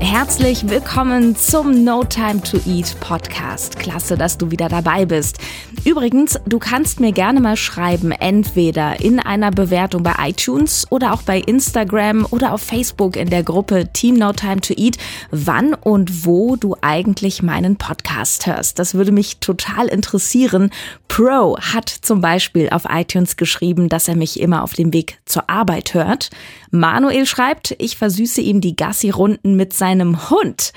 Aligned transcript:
Herzlich 0.00 0.68
willkommen 0.68 1.34
zum 1.34 1.84
No 1.84 2.04
Time 2.04 2.40
to 2.42 2.58
Eat 2.66 2.98
Podcast. 3.00 3.78
Klasse, 3.80 4.16
dass 4.16 4.38
du 4.38 4.50
wieder 4.50 4.68
dabei 4.68 5.04
bist. 5.04 5.38
Übrigens, 5.84 6.38
du 6.46 6.58
kannst 6.58 7.00
mir 7.00 7.12
gerne 7.12 7.40
mal 7.40 7.56
schreiben, 7.56 8.12
entweder 8.12 9.00
in 9.00 9.18
einer 9.18 9.50
Bewertung 9.50 10.04
bei 10.04 10.14
iTunes 10.18 10.86
oder 10.90 11.12
auch 11.12 11.22
bei 11.22 11.40
Instagram 11.40 12.26
oder 12.30 12.52
auf 12.52 12.62
Facebook 12.62 13.16
in 13.16 13.28
der 13.28 13.42
Gruppe 13.42 13.92
Team 13.92 14.14
No 14.14 14.32
Time 14.32 14.60
to 14.60 14.72
Eat, 14.76 14.98
wann 15.30 15.74
und 15.74 16.24
wo 16.24 16.56
du 16.56 16.76
eigentlich 16.80 17.42
meinen 17.42 17.76
Podcast 17.76 18.46
hörst. 18.46 18.78
Das 18.78 18.94
würde 18.94 19.12
mich 19.12 19.38
total 19.38 19.88
interessieren. 19.88 20.70
Pro 21.08 21.58
hat 21.58 21.88
zum 21.88 22.20
Beispiel 22.20 22.68
auf 22.70 22.84
iTunes 22.88 23.36
geschrieben, 23.36 23.88
dass 23.88 24.08
er 24.08 24.16
mich 24.16 24.38
immer 24.38 24.62
auf 24.62 24.74
dem 24.74 24.92
Weg 24.92 25.18
zur 25.24 25.50
Arbeit 25.50 25.94
hört. 25.94 26.30
Manuel 26.70 27.26
schreibt, 27.26 27.74
ich 27.78 27.96
versüße 27.96 28.40
ihm 28.40 28.60
die 28.60 28.76
Gassi-Runden 28.76 29.56
mit 29.56 29.72
seinem 29.72 29.87
Hund. 30.30 30.72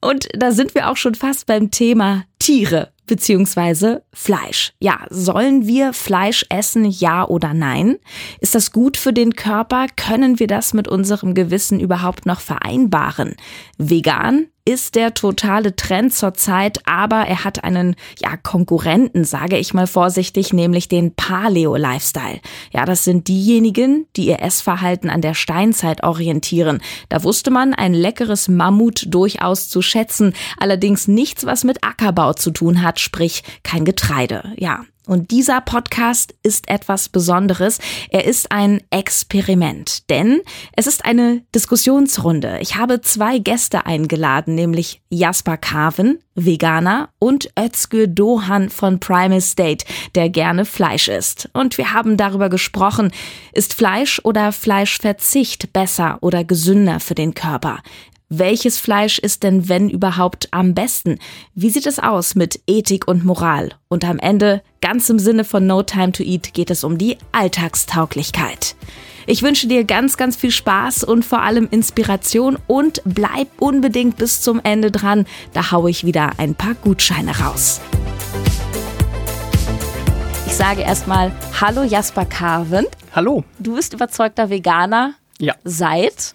Und 0.00 0.28
da 0.32 0.52
sind 0.52 0.74
wir 0.74 0.90
auch 0.90 0.96
schon 0.96 1.14
fast 1.14 1.46
beim 1.46 1.70
Thema 1.70 2.24
Tiere 2.38 2.92
beziehungsweise 3.06 4.02
Fleisch. 4.12 4.72
Ja, 4.80 5.06
sollen 5.10 5.66
wir 5.66 5.92
Fleisch 5.92 6.44
essen, 6.48 6.84
ja 6.86 7.26
oder 7.26 7.54
nein? 7.54 7.98
Ist 8.40 8.54
das 8.54 8.72
gut 8.72 8.96
für 8.96 9.12
den 9.12 9.34
Körper? 9.34 9.86
Können 9.94 10.38
wir 10.38 10.46
das 10.46 10.74
mit 10.74 10.88
unserem 10.88 11.34
Gewissen 11.34 11.80
überhaupt 11.80 12.26
noch 12.26 12.40
vereinbaren? 12.40 13.36
Vegan 13.76 14.46
ist 14.66 14.94
der 14.94 15.12
totale 15.12 15.76
Trend 15.76 16.14
zurzeit, 16.14 16.80
aber 16.86 17.26
er 17.26 17.44
hat 17.44 17.64
einen 17.64 17.96
ja, 18.18 18.36
Konkurrenten, 18.36 19.24
sage 19.24 19.58
ich 19.58 19.74
mal 19.74 19.86
vorsichtig, 19.86 20.54
nämlich 20.54 20.88
den 20.88 21.14
Paleo-Lifestyle. 21.14 22.40
Ja, 22.72 22.86
das 22.86 23.04
sind 23.04 23.28
diejenigen, 23.28 24.06
die 24.16 24.26
ihr 24.26 24.40
Essverhalten 24.40 25.10
an 25.10 25.20
der 25.20 25.34
Steinzeit 25.34 26.02
orientieren. 26.02 26.80
Da 27.10 27.22
wusste 27.24 27.50
man 27.50 27.74
ein 27.74 27.92
leckeres 27.92 28.48
Mammut 28.48 29.04
durchaus 29.08 29.68
zu 29.68 29.82
schätzen, 29.82 30.32
allerdings 30.56 31.08
nichts, 31.08 31.44
was 31.44 31.64
mit 31.64 31.84
Ackerbau 31.84 32.32
zu 32.32 32.50
tun 32.50 32.82
hat, 32.82 33.00
sprich 33.00 33.42
kein 33.64 33.84
Getreide. 33.84 34.54
Ja, 34.56 34.84
und 35.06 35.30
dieser 35.30 35.60
Podcast 35.60 36.34
ist 36.42 36.68
etwas 36.68 37.10
Besonderes. 37.10 37.78
Er 38.08 38.24
ist 38.24 38.50
ein 38.50 38.80
Experiment, 38.90 40.08
denn 40.08 40.40
es 40.76 40.86
ist 40.86 41.04
eine 41.04 41.42
Diskussionsrunde. 41.54 42.58
Ich 42.60 42.76
habe 42.76 43.00
zwei 43.02 43.38
Gäste 43.38 43.84
eingeladen, 43.84 44.54
nämlich 44.54 45.02
Jasper 45.10 45.58
Carven, 45.58 46.20
Veganer, 46.34 47.10
und 47.18 47.50
Özgür 47.58 48.06
Dohan 48.06 48.70
von 48.70 48.98
Primal 48.98 49.40
State, 49.40 49.84
der 50.14 50.30
gerne 50.30 50.64
Fleisch 50.64 51.08
isst. 51.08 51.50
Und 51.52 51.76
wir 51.76 51.92
haben 51.92 52.16
darüber 52.16 52.48
gesprochen, 52.48 53.12
ist 53.52 53.74
Fleisch 53.74 54.20
oder 54.24 54.52
Fleischverzicht 54.52 55.72
besser 55.72 56.18
oder 56.22 56.44
gesünder 56.44 56.98
für 57.00 57.14
den 57.14 57.34
Körper? 57.34 57.80
Welches 58.30 58.78
Fleisch 58.78 59.18
ist 59.18 59.42
denn, 59.42 59.68
wenn 59.68 59.90
überhaupt, 59.90 60.48
am 60.50 60.72
besten? 60.72 61.18
Wie 61.54 61.68
sieht 61.68 61.86
es 61.86 61.98
aus 61.98 62.34
mit 62.34 62.58
Ethik 62.66 63.06
und 63.06 63.22
Moral? 63.22 63.72
Und 63.88 64.02
am 64.04 64.18
Ende, 64.18 64.62
ganz 64.80 65.10
im 65.10 65.18
Sinne 65.18 65.44
von 65.44 65.66
No 65.66 65.82
Time 65.82 66.12
to 66.12 66.22
Eat, 66.22 66.54
geht 66.54 66.70
es 66.70 66.84
um 66.84 66.96
die 66.96 67.18
Alltagstauglichkeit. 67.32 68.76
Ich 69.26 69.42
wünsche 69.42 69.68
dir 69.68 69.84
ganz, 69.84 70.16
ganz 70.16 70.36
viel 70.36 70.50
Spaß 70.50 71.04
und 71.04 71.22
vor 71.22 71.42
allem 71.42 71.68
Inspiration 71.70 72.56
und 72.66 73.02
bleib 73.04 73.48
unbedingt 73.58 74.16
bis 74.16 74.40
zum 74.40 74.58
Ende 74.64 74.90
dran. 74.90 75.26
Da 75.52 75.70
haue 75.70 75.90
ich 75.90 76.06
wieder 76.06 76.32
ein 76.38 76.54
paar 76.54 76.74
Gutscheine 76.74 77.38
raus. 77.40 77.82
Ich 80.46 80.54
sage 80.54 80.80
erstmal 80.80 81.30
Hallo 81.60 81.82
Jasper 81.82 82.24
Carven. 82.24 82.86
Hallo. 83.12 83.44
Du 83.58 83.76
bist 83.76 83.92
überzeugter 83.92 84.48
Veganer. 84.48 85.12
Ja. 85.38 85.54
Seit? 85.64 86.32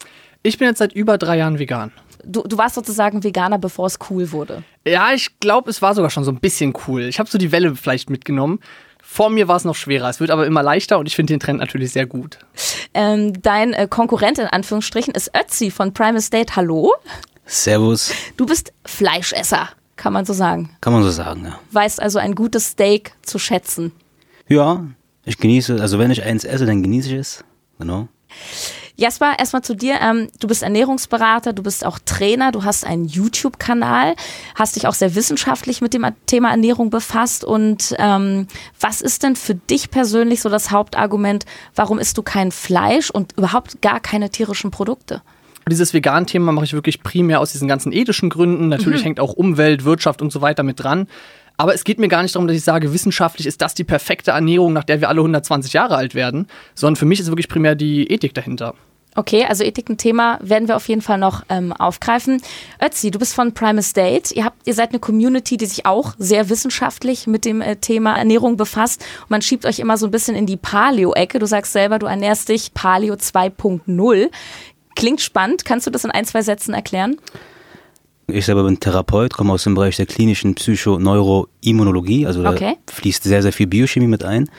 Ich 0.50 0.58
bin 0.58 0.68
jetzt 0.68 0.80
seit 0.80 0.94
über 0.94 1.20
drei 1.20 1.38
Jahren 1.38 1.60
vegan. 1.60 1.92
Du, 2.24 2.42
du 2.42 2.58
warst 2.58 2.74
sozusagen 2.74 3.24
Veganer, 3.24 3.60
bevor 3.60 3.86
es 3.86 4.00
cool 4.10 4.32
wurde. 4.32 4.64
Ja, 4.84 5.14
ich 5.14 5.40
glaube, 5.40 5.70
es 5.70 5.84
war 5.84 5.94
sogar 5.94 6.10
schon 6.10 6.24
so 6.24 6.32
ein 6.32 6.40
bisschen 6.40 6.74
cool. 6.88 7.04
Ich 7.04 7.20
habe 7.20 7.30
so 7.30 7.38
die 7.38 7.52
Welle 7.52 7.76
vielleicht 7.76 8.10
mitgenommen. 8.10 8.60
Vor 9.00 9.30
mir 9.30 9.48
war 9.48 9.58
es 9.58 9.64
noch 9.64 9.76
schwerer. 9.76 10.10
Es 10.10 10.20
wird 10.20 10.32
aber 10.32 10.48
immer 10.48 10.64
leichter 10.64 10.98
und 10.98 11.06
ich 11.06 11.16
finde 11.16 11.34
den 11.34 11.40
Trend 11.40 11.60
natürlich 11.60 11.92
sehr 11.92 12.08
gut. 12.08 12.40
Ähm, 12.96 13.40
dein 13.44 13.74
äh, 13.74 13.88
Konkurrent 13.88 14.40
in 14.40 14.48
Anführungsstrichen 14.48 15.14
ist 15.14 15.30
Ötzi 15.38 15.70
von 15.70 15.94
Primal 15.94 16.20
State. 16.20 16.56
Hallo. 16.56 16.96
Servus. 17.46 18.12
Du 18.36 18.48
bist 18.48 18.74
Fleischesser, 18.86 19.70
kann 19.98 20.14
man 20.14 20.26
so 20.26 20.34
sagen. 20.34 20.76
Kann 20.82 20.94
man 20.94 21.04
so 21.04 21.12
sagen, 21.12 21.46
ja. 21.46 21.60
Weißt 21.74 22.02
also 22.02 22.18
ein 22.18 22.34
gutes 22.34 22.70
Steak 22.70 23.14
zu 23.22 23.38
schätzen. 23.38 23.92
Ja, 24.48 24.84
ich 25.26 25.38
genieße, 25.38 25.80
also 25.80 26.00
wenn 26.00 26.10
ich 26.10 26.24
eins 26.24 26.44
esse, 26.44 26.66
dann 26.66 26.82
genieße 26.82 27.10
ich 27.10 27.20
es. 27.20 27.44
Genau. 27.78 28.08
Jasper, 29.00 29.34
erstmal 29.40 29.64
zu 29.64 29.76
dir. 29.76 29.96
Ähm, 30.02 30.28
du 30.40 30.48
bist 30.48 30.62
Ernährungsberater, 30.62 31.54
du 31.54 31.64
bist 31.64 31.86
auch 31.86 32.00
Trainer, 32.04 32.52
du 32.52 32.64
hast 32.66 32.86
einen 32.86 33.06
YouTube-Kanal, 33.06 34.16
hast 34.56 34.76
dich 34.76 34.88
auch 34.88 34.94
sehr 34.94 35.16
wissenschaftlich 35.16 35.82
mit 35.82 35.94
dem 35.94 36.06
Thema 36.26 36.50
Ernährung 36.52 36.90
befasst. 36.90 37.46
Und 37.46 37.96
ähm, 37.98 38.48
was 38.80 39.02
ist 39.02 39.24
denn 39.24 39.36
für 39.36 39.56
dich 39.56 39.90
persönlich 39.90 40.42
so 40.42 40.50
das 40.50 40.72
Hauptargument, 40.72 41.46
warum 41.76 41.98
isst 41.98 42.18
du 42.18 42.24
kein 42.24 42.52
Fleisch 42.52 43.10
und 43.10 43.38
überhaupt 43.38 43.82
gar 43.82 44.02
keine 44.02 44.30
tierischen 44.30 44.70
Produkte? 44.70 45.22
Dieses 45.70 45.94
Vegan-Thema 45.94 46.52
mache 46.52 46.66
ich 46.66 46.74
wirklich 46.74 47.02
primär 47.02 47.40
aus 47.40 47.52
diesen 47.52 47.68
ganzen 47.68 47.94
ethischen 47.94 48.30
Gründen. 48.30 48.68
Natürlich 48.68 49.02
mhm. 49.02 49.06
hängt 49.06 49.20
auch 49.20 49.34
Umwelt, 49.34 49.86
Wirtschaft 49.86 50.22
und 50.22 50.32
so 50.32 50.42
weiter 50.42 50.64
mit 50.64 50.82
dran. 50.82 51.08
Aber 51.58 51.74
es 51.74 51.84
geht 51.84 52.00
mir 52.00 52.08
gar 52.08 52.24
nicht 52.24 52.36
darum, 52.36 52.48
dass 52.48 52.56
ich 52.58 52.64
sage, 52.64 52.94
wissenschaftlich 52.94 53.46
ist 53.46 53.62
das 53.62 53.74
die 53.74 53.84
perfekte 53.84 54.32
Ernährung, 54.32 54.74
nach 54.74 54.86
der 54.86 55.02
wir 55.02 55.10
alle 55.10 55.20
120 55.20 55.74
Jahre 55.74 55.96
alt 55.96 56.16
werden, 56.16 56.48
sondern 56.74 56.96
für 56.96 57.06
mich 57.06 57.20
ist 57.20 57.28
wirklich 57.28 57.50
primär 57.50 57.76
die 57.76 58.10
Ethik 58.10 58.34
dahinter. 58.34 58.76
Okay, 59.16 59.46
also 59.46 59.64
Ethik 59.64 59.90
ein 59.90 59.98
Thema 59.98 60.38
werden 60.42 60.68
wir 60.68 60.76
auf 60.76 60.88
jeden 60.88 61.02
Fall 61.02 61.18
noch 61.18 61.44
ähm, 61.50 61.74
aufgreifen. 61.74 62.42
Ötzi, 62.82 63.10
du 63.10 63.18
bist 63.18 63.34
von 63.34 63.54
Prime 63.54 63.80
Estate. 63.80 64.34
Ihr, 64.36 64.46
habt, 64.46 64.68
ihr 64.68 64.74
seid 64.74 64.90
eine 64.90 65.00
Community, 65.00 65.58
die 65.58 65.66
sich 65.66 65.86
auch 65.86 66.14
sehr 66.20 66.50
wissenschaftlich 66.50 67.26
mit 67.26 67.44
dem 67.44 67.62
äh, 67.62 67.76
Thema 67.76 68.16
Ernährung 68.16 68.56
befasst. 68.56 69.04
Und 69.22 69.32
man 69.32 69.42
schiebt 69.42 69.66
euch 69.66 69.80
immer 69.80 69.98
so 69.98 70.06
ein 70.06 70.12
bisschen 70.12 70.36
in 70.36 70.46
die 70.46 70.58
Paleo-Ecke. 70.58 71.40
Du 71.40 71.48
sagst 71.48 71.74
selber, 71.74 71.98
du 71.98 72.06
ernährst 72.06 72.50
dich 72.50 72.74
Paleo 72.74 73.16
2.0. 73.16 74.30
Klingt 74.96 75.22
spannend. 75.22 75.66
Kannst 75.66 75.88
du 75.88 75.92
das 75.92 76.06
in 76.06 76.12
ein, 76.12 76.26
zwei 76.26 76.44
Sätzen 76.44 76.74
erklären? 76.74 77.18
Ich 78.28 78.46
selber 78.46 78.64
bin 78.64 78.80
Therapeut, 78.80 79.34
komme 79.34 79.54
aus 79.54 79.64
dem 79.64 79.74
Bereich 79.74 79.96
der 79.96 80.06
klinischen 80.06 80.54
Psychoneuroimmunologie. 80.54 82.28
Also 82.28 82.44
da 82.44 82.52
okay. 82.52 82.78
fließt 82.92 83.24
sehr, 83.24 83.42
sehr 83.42 83.54
viel 83.54 83.66
Biochemie 83.66 84.08
mit 84.08 84.24
ein. 84.24 84.50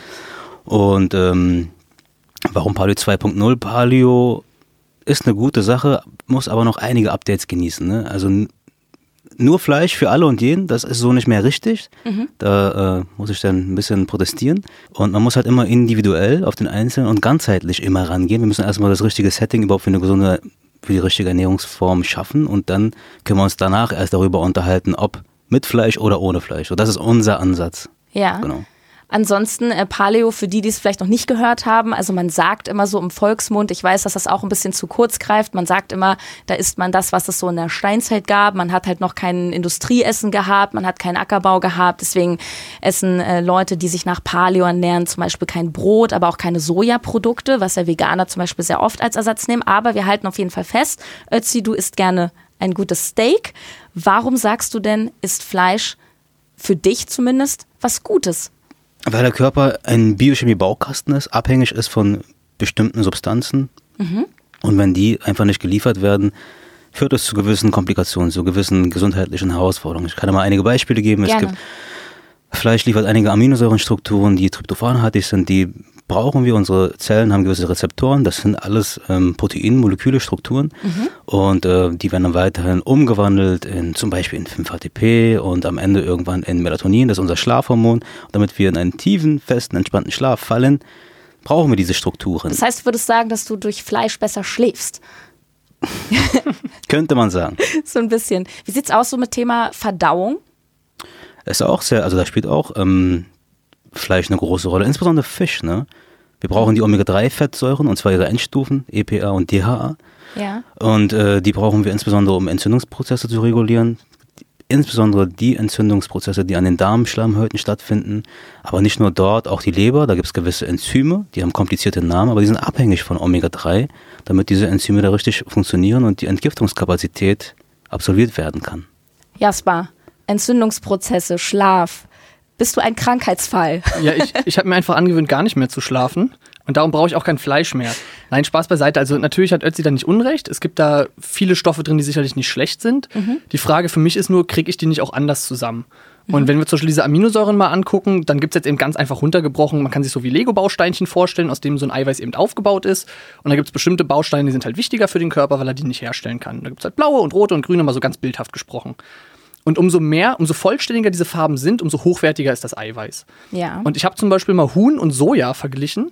Und 0.65 1.15
ähm, 1.15 1.71
Warum 2.53 2.75
Palio 2.75 2.95
2.0? 2.95 3.57
Palio 3.57 4.45
ist 5.05 5.27
eine 5.27 5.35
gute 5.35 5.63
Sache, 5.63 6.03
muss 6.27 6.49
aber 6.49 6.65
noch 6.65 6.77
einige 6.77 7.13
Updates 7.13 7.47
genießen. 7.47 7.87
Ne? 7.87 8.11
Also 8.11 8.29
nur 9.37 9.59
Fleisch 9.59 9.97
für 9.97 10.11
alle 10.11 10.27
und 10.27 10.41
jeden, 10.41 10.67
das 10.67 10.85
ist 10.85 10.99
so 10.99 11.13
nicht 11.13 11.27
mehr 11.27 11.45
richtig. 11.45 11.89
Mhm. 12.05 12.29
Da 12.39 12.99
äh, 12.99 13.05
muss 13.17 13.31
ich 13.31 13.41
dann 13.41 13.73
ein 13.73 13.75
bisschen 13.75 14.07
protestieren. 14.07 14.63
Und 14.93 15.13
man 15.13 15.23
muss 15.23 15.37
halt 15.37 15.47
immer 15.47 15.67
individuell 15.67 16.45
auf 16.45 16.57
den 16.57 16.69
Einzelnen 16.69 17.09
und 17.09 17.23
ganzheitlich 17.23 17.83
immer 17.83 18.09
rangehen. 18.09 18.43
Wir 18.43 18.47
müssen 18.47 18.65
erstmal 18.65 18.91
das 18.91 19.03
richtige 19.03 19.31
Setting 19.31 19.63
überhaupt 19.63 19.85
für 19.85 19.91
eine 19.91 20.01
gesunde, 20.01 20.41
für 20.83 20.93
die 20.93 20.99
richtige 20.99 21.29
Ernährungsform 21.29 22.05
schaffen 22.05 22.47
und 22.47 22.71
dann 22.71 22.93
können 23.25 23.39
wir 23.39 23.45
uns 23.45 23.57
danach 23.57 23.93
erst 23.93 24.13
darüber 24.13 24.41
unterhalten, 24.41 24.95
ob 24.95 25.23
mit 25.49 25.67
Fleisch 25.67 25.99
oder 25.99 26.21
ohne 26.21 26.41
Fleisch. 26.41 26.71
Und 26.71 26.81
das 26.81 26.89
ist 26.89 26.97
unser 26.97 27.41
Ansatz. 27.41 27.89
Ja. 28.13 28.39
Genau. 28.39 28.65
Ansonsten 29.11 29.73
äh, 29.73 29.87
Paleo, 29.87 30.31
für 30.31 30.47
die, 30.47 30.61
die 30.61 30.69
es 30.69 30.79
vielleicht 30.79 31.01
noch 31.01 31.09
nicht 31.09 31.27
gehört 31.27 31.67
haben, 31.67 31.93
also 31.93 32.13
man 32.13 32.31
sagt 32.31 32.69
immer 32.69 32.87
so 32.87 32.99
im 32.99 33.11
Volksmund, 33.11 33.71
ich 33.71 33.83
weiß, 33.83 34.05
dass 34.05 34.13
das 34.13 34.29
auch 34.29 34.45
ein 34.45 34.49
bisschen 34.49 34.73
zu 34.73 34.87
kurz 34.87 35.19
greift, 35.19 35.55
man 35.55 35.67
sagt 35.67 35.93
immer, 35.93 36.17
da 36.47 36.55
isst 36.55 36.79
man 36.79 36.93
das, 36.93 37.13
was 37.13 37.29
es 37.29 37.41
so 37.41 37.49
in 37.49 37.57
der 37.57 37.69
Steinzeit 37.69 38.29
gab, 38.29 38.55
man 38.55 38.71
hat 38.71 38.87
halt 38.87 39.01
noch 39.01 39.17
kein 39.17 39.53
Industrieessen 39.53 40.31
gehabt, 40.31 40.75
man 40.75 40.87
hat 40.87 41.01
keinen 41.01 41.17
Ackerbau 41.17 41.59
gehabt, 41.59 42.01
deswegen 42.01 42.39
essen 42.81 43.19
äh, 43.19 43.41
Leute, 43.41 43.77
die 43.77 43.89
sich 43.89 44.07
nach 44.07 44.23
Paleo 44.23 44.65
ernähren, 44.65 45.07
zum 45.07 45.23
Beispiel 45.23 45.47
kein 45.47 45.73
Brot, 45.73 46.13
aber 46.13 46.29
auch 46.29 46.39
keine 46.39 46.61
Sojaprodukte, 46.61 47.61
was 47.61 47.75
ja 47.75 47.89
Veganer 47.89 48.29
zum 48.29 48.41
Beispiel 48.41 48.65
sehr 48.65 48.81
oft 48.81 49.03
als 49.03 49.17
Ersatz 49.17 49.49
nehmen, 49.49 49.63
aber 49.63 49.95
wir 49.95 50.07
halten 50.07 50.29
auf 50.29 50.39
jeden 50.39 50.51
Fall 50.51 50.65
fest, 50.65 51.03
Ötzi, 51.33 51.63
du 51.63 51.73
isst 51.73 51.97
gerne 51.97 52.31
ein 52.61 52.75
gutes 52.75 53.09
Steak. 53.09 53.55
Warum 53.95 54.37
sagst 54.37 54.75
du 54.75 54.79
denn, 54.79 55.11
ist 55.21 55.43
Fleisch 55.43 55.97
für 56.57 56.77
dich 56.77 57.09
zumindest 57.09 57.67
was 57.81 58.05
Gutes? 58.05 58.53
Weil 59.07 59.23
der 59.23 59.33
Körper 59.33 59.79
ein 59.85 60.17
Biochemie-Baukasten 60.17 61.15
ist, 61.15 61.29
abhängig 61.29 61.73
ist 61.73 61.89
von 61.89 62.21
bestimmten 62.59 63.03
Substanzen. 63.03 63.71
Mhm. 63.99 64.27
Und 64.63 64.79
wenn 64.79 64.93
die 64.93 65.21
einfach 65.23 65.45
nicht 65.45 65.61
geliefert 65.61 66.03
werden, 66.03 66.33
führt 66.93 67.13
es 67.13 67.25
zu 67.25 67.35
gewissen 67.35 67.71
Komplikationen, 67.71 68.31
zu 68.31 68.45
gewissen 68.45 68.91
gesundheitlichen 68.91 69.51
Herausforderungen. 69.51 70.07
Ich 70.07 70.17
kann 70.17 70.27
da 70.27 70.33
mal 70.33 70.43
einige 70.43 70.63
Beispiele 70.63 71.03
geben. 71.03 71.25
Gerne. 71.25 71.43
Es 71.43 71.49
gibt 71.49 71.59
Fleisch 72.53 72.85
liefert 72.85 73.07
einige 73.07 73.31
Aminosäurenstrukturen, 73.31 74.37
die 74.37 74.51
tryptophanhaltig 74.51 75.25
sind, 75.25 75.49
die 75.49 75.73
brauchen 76.11 76.45
wir, 76.45 76.57
unsere 76.57 76.99
Zellen 76.99 77.33
haben 77.33 77.45
gewisse 77.45 77.69
Rezeptoren, 77.69 78.25
das 78.25 78.39
sind 78.39 78.57
alles 78.57 79.01
ähm, 79.09 79.37
Proteinmoleküle, 79.37 80.19
Strukturen 80.19 80.73
mhm. 80.83 81.09
und 81.25 81.65
äh, 81.65 81.91
die 81.95 82.11
werden 82.11 82.25
dann 82.25 82.35
weiterhin 82.35 82.81
umgewandelt 82.81 83.65
in 83.65 83.95
zum 83.95 84.11
Beispiel 84.11 84.41
in 84.41 84.47
5-HTP 84.47 85.39
und 85.39 85.65
am 85.67 85.79
Ende 85.79 86.01
irgendwann 86.01 86.43
in 86.43 86.65
Melatonin, 86.65 87.07
das 87.07 87.19
ist 87.19 87.21
unser 87.21 87.37
Schlafhormon. 87.37 88.01
Und 88.01 88.05
damit 88.33 88.59
wir 88.59 88.69
in 88.69 88.77
einen 88.77 88.97
tiefen, 88.97 89.39
festen, 89.39 89.77
entspannten 89.77 90.11
Schlaf 90.11 90.41
fallen, 90.41 90.81
brauchen 91.45 91.71
wir 91.71 91.77
diese 91.77 91.95
Strukturen. 91.95 92.51
Das 92.51 92.61
heißt, 92.61 92.81
du 92.81 92.87
würdest 92.87 93.07
sagen, 93.07 93.29
dass 93.29 93.45
du 93.45 93.55
durch 93.55 93.85
Fleisch 93.85 94.19
besser 94.19 94.43
schläfst? 94.43 95.01
Könnte 96.89 97.15
man 97.15 97.31
sagen. 97.31 97.57
so 97.85 98.01
ein 98.01 98.09
bisschen. 98.09 98.49
Wie 98.65 98.73
sieht 98.73 98.87
es 98.87 98.91
aus 98.91 99.11
so 99.11 99.17
mit 99.17 99.31
Thema 99.31 99.71
Verdauung? 99.73 100.39
ist 101.45 101.63
auch 101.63 101.83
sehr, 101.83 102.05
also 102.05 102.17
da 102.17 102.27
spielt 102.27 102.47
auch 102.47 102.73
ähm, 102.77 103.27
Fleisch 103.93 104.31
eine 104.31 104.39
große 104.39 104.69
Rolle, 104.69 104.85
insbesondere 104.85 105.25
Fisch, 105.25 105.63
ne? 105.63 105.87
Wir 106.41 106.49
brauchen 106.49 106.75
die 106.75 106.83
Omega-3-Fettsäuren, 106.83 107.87
und 107.87 107.97
zwar 107.97 108.13
ihre 108.13 108.27
Endstufen, 108.27 108.85
EPA 108.91 109.31
und 109.31 109.53
DHA. 109.53 109.97
Ja. 110.37 110.63
Und 110.79 111.13
äh, 111.13 111.43
die 111.43 111.53
brauchen 111.53 111.85
wir 111.85 111.93
insbesondere, 111.93 112.35
um 112.35 112.49
Entzündungsprozesse 112.49 113.29
zu 113.29 113.41
regulieren. 113.41 113.99
Insbesondere 114.69 115.27
die 115.27 115.57
Entzündungsprozesse, 115.57 116.45
die 116.45 116.57
an 116.57 116.65
den 116.65 116.77
Darmschleimhäuten 116.77 117.59
stattfinden. 117.59 118.23
Aber 118.63 118.81
nicht 118.81 119.01
nur 119.01 119.11
dort, 119.11 119.49
auch 119.49 119.63
die 119.63 119.73
Leber. 119.73 120.07
Da 120.07 120.15
gibt 120.15 120.27
es 120.27 120.33
gewisse 120.33 120.67
Enzyme, 120.67 121.27
die 121.35 121.43
haben 121.43 121.53
komplizierte 121.53 122.03
Namen, 122.03 122.31
aber 122.31 122.41
die 122.41 122.47
sind 122.47 122.57
abhängig 122.57 123.03
von 123.03 123.19
Omega-3, 123.19 123.89
damit 124.25 124.49
diese 124.49 124.69
Enzyme 124.69 125.03
da 125.03 125.11
richtig 125.11 125.45
funktionieren 125.49 126.05
und 126.05 126.21
die 126.21 126.27
Entgiftungskapazität 126.27 127.55
absolviert 127.89 128.39
werden 128.39 128.63
kann. 128.63 128.87
Jasper, 129.37 129.89
Entzündungsprozesse, 130.27 131.39
Schlaf. 131.39 132.07
Bist 132.61 132.77
du 132.77 132.83
ein 132.83 132.95
Krankheitsfall? 132.95 133.83
Ja, 134.03 134.13
ich, 134.13 134.35
ich 134.45 134.59
habe 134.59 134.69
mir 134.69 134.75
einfach 134.75 134.97
angewöhnt, 134.97 135.29
gar 135.29 135.43
nicht 135.43 135.57
mehr 135.57 135.71
zu 135.71 135.81
schlafen. 135.81 136.35
Und 136.67 136.77
darum 136.77 136.91
brauche 136.91 137.07
ich 137.07 137.17
auch 137.17 137.25
kein 137.25 137.39
Fleisch 137.39 137.75
mehr. 137.75 137.91
Nein, 138.31 138.45
Spaß 138.45 138.69
beiseite. 138.69 139.01
Also 139.01 139.17
natürlich 139.17 139.53
hat 139.53 139.65
Ötzi 139.65 139.83
da 139.83 139.91
nicht 139.91 140.05
Unrecht. 140.05 140.47
Es 140.47 140.61
gibt 140.61 140.79
da 140.79 141.07
viele 141.19 141.57
Stoffe 141.57 141.83
drin, 141.83 141.97
die 141.97 142.05
sicherlich 142.05 142.37
nicht 142.37 142.49
schlecht 142.49 142.83
sind. 142.83 143.09
Mhm. 143.15 143.39
Die 143.53 143.59
Frage 143.59 143.89
für 143.89 143.99
mich 143.99 144.17
ist 144.19 144.29
nur, 144.29 144.47
kriege 144.47 144.69
ich 144.69 144.77
die 144.77 144.85
nicht 144.85 145.01
auch 145.01 145.15
anders 145.15 145.47
zusammen? 145.47 145.87
Und 146.29 146.43
mhm. 146.43 146.49
wenn 146.49 146.59
wir 146.59 146.67
zum 146.67 146.77
Beispiel 146.77 146.89
diese 146.89 147.03
Aminosäuren 147.03 147.57
mal 147.57 147.69
angucken, 147.69 148.27
dann 148.27 148.41
gibt 148.41 148.55
es 148.55 148.59
jetzt 148.59 148.67
eben 148.67 148.77
ganz 148.77 148.95
einfach 148.95 149.23
runtergebrochen, 149.23 149.83
man 149.83 149.91
kann 149.91 150.03
sich 150.03 150.13
so 150.13 150.23
wie 150.23 150.31
Lego-Bausteinchen 150.31 151.07
vorstellen, 151.07 151.49
aus 151.49 151.63
dem 151.63 151.79
so 151.79 151.87
ein 151.87 151.91
Eiweiß 151.91 152.21
eben 152.21 152.35
aufgebaut 152.35 152.85
ist. 152.85 153.09
Und 153.43 153.51
da 153.51 153.57
gibt 153.57 153.69
es 153.69 153.73
bestimmte 153.73 154.05
Bausteine, 154.05 154.45
die 154.45 154.53
sind 154.53 154.67
halt 154.67 154.77
wichtiger 154.77 155.09
für 155.09 155.19
den 155.19 155.31
Körper, 155.31 155.59
weil 155.59 155.69
er 155.69 155.75
die 155.75 155.85
nicht 155.85 156.03
herstellen 156.03 156.41
kann. 156.41 156.63
Da 156.63 156.69
gibt 156.69 156.81
es 156.81 156.85
halt 156.85 156.97
blaue 156.97 157.21
und 157.21 157.33
rote 157.33 157.55
und 157.55 157.65
grüne, 157.65 157.83
mal 157.83 157.95
so 157.95 158.01
ganz 158.01 158.19
bildhaft 158.19 158.53
gesprochen. 158.53 158.97
Und 159.71 159.79
umso 159.79 160.01
mehr, 160.01 160.35
umso 160.41 160.53
vollständiger 160.53 161.11
diese 161.11 161.25
Farben 161.25 161.57
sind, 161.57 161.81
umso 161.81 162.03
hochwertiger 162.03 162.53
ist 162.53 162.65
das 162.65 162.77
Eiweiß. 162.77 163.25
Ja. 163.53 163.81
Und 163.85 163.97
ich 163.97 164.05
habe 164.05 164.17
zum 164.17 164.29
Beispiel 164.29 164.53
mal 164.53 164.75
Huhn 164.75 164.99
und 164.99 165.13
Soja 165.13 165.55
verglichen. 165.55 166.11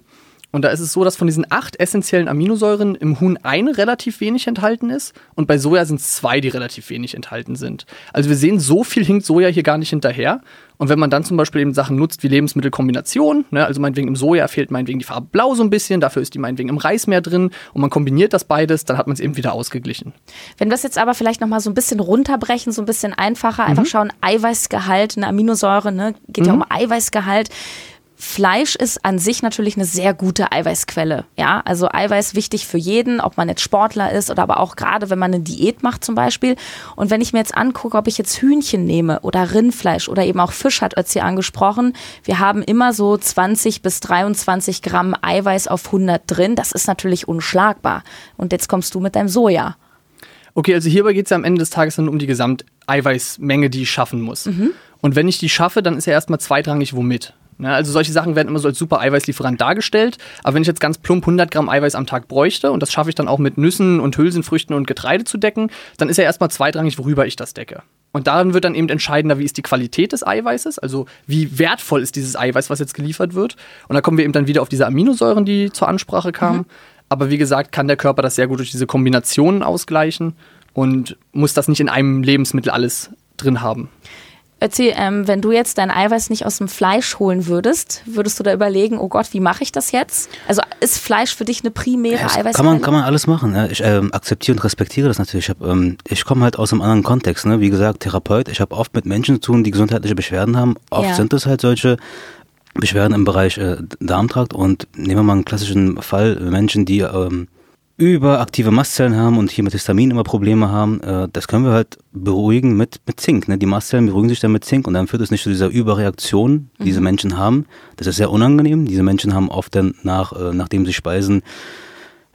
Und 0.51 0.63
da 0.63 0.69
ist 0.69 0.81
es 0.81 0.93
so, 0.93 1.05
dass 1.05 1.17
von 1.17 1.27
diesen 1.27 1.47
acht 1.51 1.79
essentiellen 1.79 2.27
Aminosäuren 2.27 2.95
im 2.95 3.21
Huhn 3.21 3.39
eine 3.43 3.77
relativ 3.77 4.21
wenig 4.21 4.47
enthalten 4.47 4.89
ist 4.89 5.15
und 5.35 5.47
bei 5.47 5.59
Soja 5.59 5.85
sind 5.85 6.01
es 6.01 6.17
zwei, 6.17 6.41
die 6.41 6.49
relativ 6.49 6.89
wenig 6.89 7.15
enthalten 7.15 7.55
sind. 7.55 7.85
Also 8.15 8.31
wir 8.31 8.37
sehen, 8.37 8.59
so 8.59 8.83
viel 8.83 9.05
hinkt 9.05 9.27
Soja 9.27 9.49
hier 9.49 9.63
gar 9.63 9.77
nicht 9.77 9.91
hinterher. 9.91 10.41
Und 10.79 10.89
wenn 10.89 10.99
man 10.99 11.11
dann 11.11 11.25
zum 11.25 11.37
Beispiel 11.37 11.61
eben 11.61 11.75
Sachen 11.75 11.97
nutzt 11.97 12.23
wie 12.23 12.29
Lebensmittelkombination, 12.29 13.45
ne, 13.51 13.67
also 13.67 13.81
meinetwegen 13.81 14.09
im 14.09 14.17
Soja 14.17 14.49
fehlt 14.49 14.71
meinetwegen 14.71 15.01
die 15.01 15.05
Farbe 15.05 15.27
Blau 15.31 15.55
so 15.55 15.63
ein 15.63 15.71
bisschen, 15.71 16.01
dafür 16.01 16.23
ist 16.23 16.35
die 16.35 16.39
meinetwegen 16.39 16.69
im 16.69 16.79
Reis 16.79 17.07
mehr 17.07 17.21
drin 17.21 17.51
und 17.75 17.81
man 17.81 17.91
kombiniert 17.91 18.33
das 18.33 18.45
beides, 18.45 18.85
dann 18.85 18.97
hat 18.97 19.07
man 19.07 19.15
es 19.15 19.21
eben 19.21 19.37
wieder 19.37 19.53
ausgeglichen. 19.53 20.15
Wenn 20.57 20.69
wir 20.69 20.73
das 20.73 20.85
jetzt 20.85 20.97
aber 20.97 21.15
vielleicht 21.15 21.41
nochmal 21.41 21.61
so 21.61 21.69
ein 21.69 21.75
bisschen 21.75 22.01
runterbrechen, 22.01 22.73
so 22.73 22.81
ein 22.81 22.87
bisschen 22.87 23.13
einfacher, 23.13 23.65
einfach 23.65 23.83
mhm. 23.83 23.89
schauen, 23.89 24.13
Eiweißgehalt, 24.21 25.17
eine 25.17 25.27
Aminosäure, 25.27 25.93
ne, 25.93 26.15
geht 26.29 26.45
mhm. 26.45 26.49
ja 26.49 26.55
um 26.55 26.65
Eiweißgehalt. 26.69 27.51
Fleisch 28.21 28.75
ist 28.75 29.05
an 29.05 29.21
sich 29.21 29.43
natürlich 29.43 29.77
eine 29.77 29.85
sehr 29.85 30.13
gute 30.13 30.51
Eiweißquelle. 30.51 31.25
Ja, 31.37 31.63
also 31.65 31.89
Eiweiß 31.89 32.35
wichtig 32.35 32.67
für 32.67 32.77
jeden, 32.77 33.21
ob 33.21 33.37
man 33.37 33.49
jetzt 33.49 33.61
Sportler 33.61 34.11
ist 34.11 34.29
oder 34.29 34.43
aber 34.43 34.59
auch 34.59 34.75
gerade, 34.75 35.09
wenn 35.09 35.21
man 35.21 35.33
eine 35.33 35.43
Diät 35.43 35.85
macht 35.85 36.05
zum 36.05 36.17
Beispiel. 36.17 36.57
Und 36.97 37.11
wenn 37.11 37.21
ich 37.21 37.33
mir 37.33 37.39
jetzt 37.39 37.57
angucke, 37.57 37.97
ob 37.97 38.09
ich 38.09 38.19
jetzt 38.19 38.43
Hühnchen 38.43 38.85
nehme 38.85 39.21
oder 39.21 39.55
Rindfleisch 39.55 40.09
oder 40.09 40.25
eben 40.25 40.41
auch 40.41 40.51
Fisch, 40.51 40.83
hat 40.83 40.99
Ötzi 40.99 41.21
angesprochen. 41.21 41.93
Wir 42.25 42.41
haben 42.41 42.63
immer 42.63 42.93
so 42.93 43.17
20 43.17 43.83
bis 43.83 44.01
23 44.01 44.83
Gramm 44.83 45.15
Eiweiß 45.23 45.69
auf 45.69 45.87
100 45.87 46.23
drin. 46.27 46.57
Das 46.57 46.73
ist 46.73 46.89
natürlich 46.89 47.29
unschlagbar. 47.29 48.03
Und 48.37 48.51
jetzt 48.51 48.69
kommst 48.69 48.97
du 48.97 49.01
mit 49.01 49.15
deinem 49.15 49.29
Soja. 49.29 49.77
Okay, 50.55 50.75
also 50.75 50.91
hierbei 50.91 51.13
geht 51.13 51.27
es 51.27 51.31
ja 51.31 51.37
am 51.37 51.45
Ende 51.45 51.61
des 51.61 51.71
Tages 51.71 51.95
dann 51.95 52.09
um 52.09 52.19
die 52.19 52.27
Gesamteiweißmenge, 52.27 53.71
die 53.71 53.83
ich 53.83 53.91
schaffen 53.93 54.21
muss. 54.21 54.47
Mhm. 54.47 54.73
Und 55.01 55.15
wenn 55.15 55.29
ich 55.29 55.39
die 55.39 55.49
schaffe, 55.49 55.85
dann 55.85 55.97
ist 55.97 56.07
ja 56.07 56.15
erstmal 56.15 56.41
zweitrangig 56.41 56.97
womit. 56.97 57.33
Ne, 57.61 57.75
also 57.75 57.91
solche 57.91 58.13
Sachen 58.13 58.37
werden 58.37 58.49
immer 58.49 58.61
so 58.61 58.69
als 58.69 58.79
super 58.79 59.01
Eiweißlieferant 59.01 59.61
dargestellt. 59.61 60.19
Aber 60.45 60.55
wenn 60.55 60.63
ich 60.63 60.69
jetzt 60.69 60.81
ganz 60.81 60.97
plump 60.99 61.25
100 61.25 61.51
Gramm 61.51 61.69
Eiweiß 61.69 61.97
am 61.97 62.07
Tag 62.07 62.29
bräuchte 62.29 62.71
und 62.71 62.81
das 62.81 62.93
schaffe 62.93 63.11
ich 63.11 63.17
dann 63.17 63.27
auch 63.27 63.39
mit 63.39 63.59
Nüssen 63.59 63.99
und 63.99 64.17
Hülsenfrüchten 64.17 64.77
und 64.77 64.87
Getreide 64.87 65.25
zu 65.25 65.39
decken, 65.39 65.71
dann 65.97 66.09
ist 66.09 66.19
ja 66.19 66.25
erstmal 66.25 66.51
zweitrangig, 66.51 66.99
worüber 66.99 67.27
ich 67.27 67.35
das 67.35 67.55
decke. 67.55 67.83
Und 68.13 68.27
daran 68.27 68.55
wird 68.55 68.65
dann 68.65 68.75
eben 68.75 68.89
entscheidender, 68.89 69.39
wie 69.39 69.45
ist 69.45 69.57
die 69.57 69.63
Qualität 69.63 70.13
des 70.13 70.27
Eiweißes, 70.27 70.79
also 70.79 71.07
wie 71.27 71.59
wertvoll 71.59 72.01
ist 72.01 72.17
dieses 72.17 72.37
Eiweiß, 72.37 72.71
was 72.71 72.79
jetzt 72.79 72.95
geliefert 72.95 73.35
wird. 73.35 73.57
Und 73.89 73.95
da 73.95 74.01
kommen 74.01 74.17
wir 74.17 74.25
eben 74.25 74.33
dann 74.33 74.47
wieder 74.47 74.63
auf 74.63 74.69
diese 74.69 74.87
Aminosäuren, 74.87 75.45
die 75.45 75.71
zur 75.73 75.89
Ansprache 75.89 76.33
kamen. 76.33 76.59
Mhm. 76.59 76.67
Aber 77.09 77.31
wie 77.31 77.39
gesagt, 77.39 77.73
kann 77.73 77.89
der 77.89 77.97
Körper 77.97 78.23
das 78.23 78.37
sehr 78.37 78.47
gut 78.47 78.61
durch 78.61 78.71
diese 78.71 78.87
Kombinationen 78.87 79.63
ausgleichen 79.63 80.35
und 80.75 81.17
muss 81.33 81.55
das 81.55 81.69
nicht 81.69 81.81
in 81.81 81.89
einem 81.89 82.23
Lebensmittel 82.23 82.71
alles 82.71 83.11
drin 83.37 83.63
haben. 83.63 83.89
Erzähl, 84.61 84.93
ähm, 84.97 85.29
wenn 85.29 85.41
du 85.41 85.53
jetzt 85.53 85.79
dein 85.79 85.91
Eiweiß 85.91 86.31
nicht 86.31 86.45
aus 86.45 86.59
dem 86.59 86.67
Fleisch 86.67 87.21
holen 87.21 87.47
würdest, 87.47 88.03
würdest 88.07 88.41
du 88.41 88.43
da 88.43 88.53
überlegen, 88.53 88.99
oh 88.99 89.09
Gott, 89.09 89.33
wie 89.33 89.39
mache 89.39 89.63
ich 89.63 89.71
das 89.71 89.93
jetzt? 89.93 90.29
Also 90.49 90.63
ist 90.81 90.99
Fleisch 90.99 91.35
für 91.35 91.45
dich 91.45 91.63
eine 91.63 91.71
primäre 91.71 92.23
ja, 92.23 92.31
Eiweiß? 92.35 92.57
Kann 92.57 92.67
man, 92.67 92.81
kann 92.81 92.93
man 92.93 93.05
alles 93.05 93.29
machen. 93.29 93.55
Ja. 93.55 93.67
Ich 93.67 93.81
ähm, 93.85 94.13
akzeptiere 94.13 94.57
und 94.57 94.65
respektiere 94.65 95.07
das 95.07 95.19
natürlich. 95.19 95.49
Ich, 95.49 95.55
ähm, 95.65 95.97
ich 96.09 96.25
komme 96.25 96.43
halt 96.43 96.59
aus 96.59 96.73
einem 96.73 96.83
anderen 96.83 97.05
Kontext. 97.05 97.47
Ne? 97.47 97.61
Wie 97.61 97.71
gesagt, 97.71 98.01
Therapeut. 98.01 98.49
Ich 98.49 98.61
habe 98.61 98.75
oft 98.75 98.95
mit 98.95 99.07
Menschen 99.07 99.37
zu 99.37 99.53
tun, 99.53 99.63
die 99.63 99.71
gesundheitliche 99.71 100.17
Beschwerden 100.17 100.57
haben. 100.57 100.75
Oft 100.91 101.09
ja. 101.09 101.15
sind 101.15 101.33
es 101.33 101.47
halt 101.47 101.61
solche 101.61 101.97
Beschwerden 102.75 103.15
im 103.15 103.25
Bereich 103.25 103.59
äh, 103.59 103.77
Darmtrakt. 104.01 104.55
Und 104.55 104.89
nehmen 104.97 105.21
wir 105.21 105.23
mal 105.23 105.35
einen 105.35 105.45
klassischen 105.45 106.03
Fall, 106.03 106.35
Menschen, 106.35 106.85
die 106.85 107.01
ähm, 107.01 107.47
überaktive 107.99 108.71
Mastzellen 108.71 109.17
haben 109.17 109.39
und 109.39 109.51
hier 109.51 109.65
mit 109.65 109.73
Histamin 109.73 110.13
immer 110.13 110.23
Probleme 110.23 110.71
haben, 110.71 111.03
äh, 111.03 111.29
das 111.33 111.49
können 111.49 111.65
wir 111.65 111.73
halt 111.73 111.99
beruhigen 112.13 112.77
mit, 112.77 113.01
mit 113.07 113.21
Zink. 113.21 113.49
Ne? 113.49 113.59
Die 113.59 113.67
Mastzellen 113.67 114.07
beruhigen 114.07 114.29
sich 114.29 114.39
dann 114.39 114.53
mit 114.53 114.65
Zink 114.65 114.87
und 114.87 114.95
dann 114.95 115.09
führt 115.09 115.21
es 115.21 115.33
nicht 115.33 115.43
zu 115.43 115.51
dieser 115.51 115.69
Überreaktion, 115.69 116.71
die 116.79 116.83
mhm. 116.83 116.87
diese 116.87 117.01
Menschen 117.01 117.37
haben. 117.37 117.67
Das 117.97 118.07
ist 118.07 118.17
sehr 118.17 118.31
unangenehm. 118.31 118.87
Diese 118.87 119.03
Menschen 119.03 119.35
haben 119.35 119.51
oft 119.51 119.75
dann 119.75 119.95
nach, 120.05 120.33
äh, 120.33 120.55
nachdem 120.55 120.87
sie 120.87 120.93
speisen, 120.93 121.43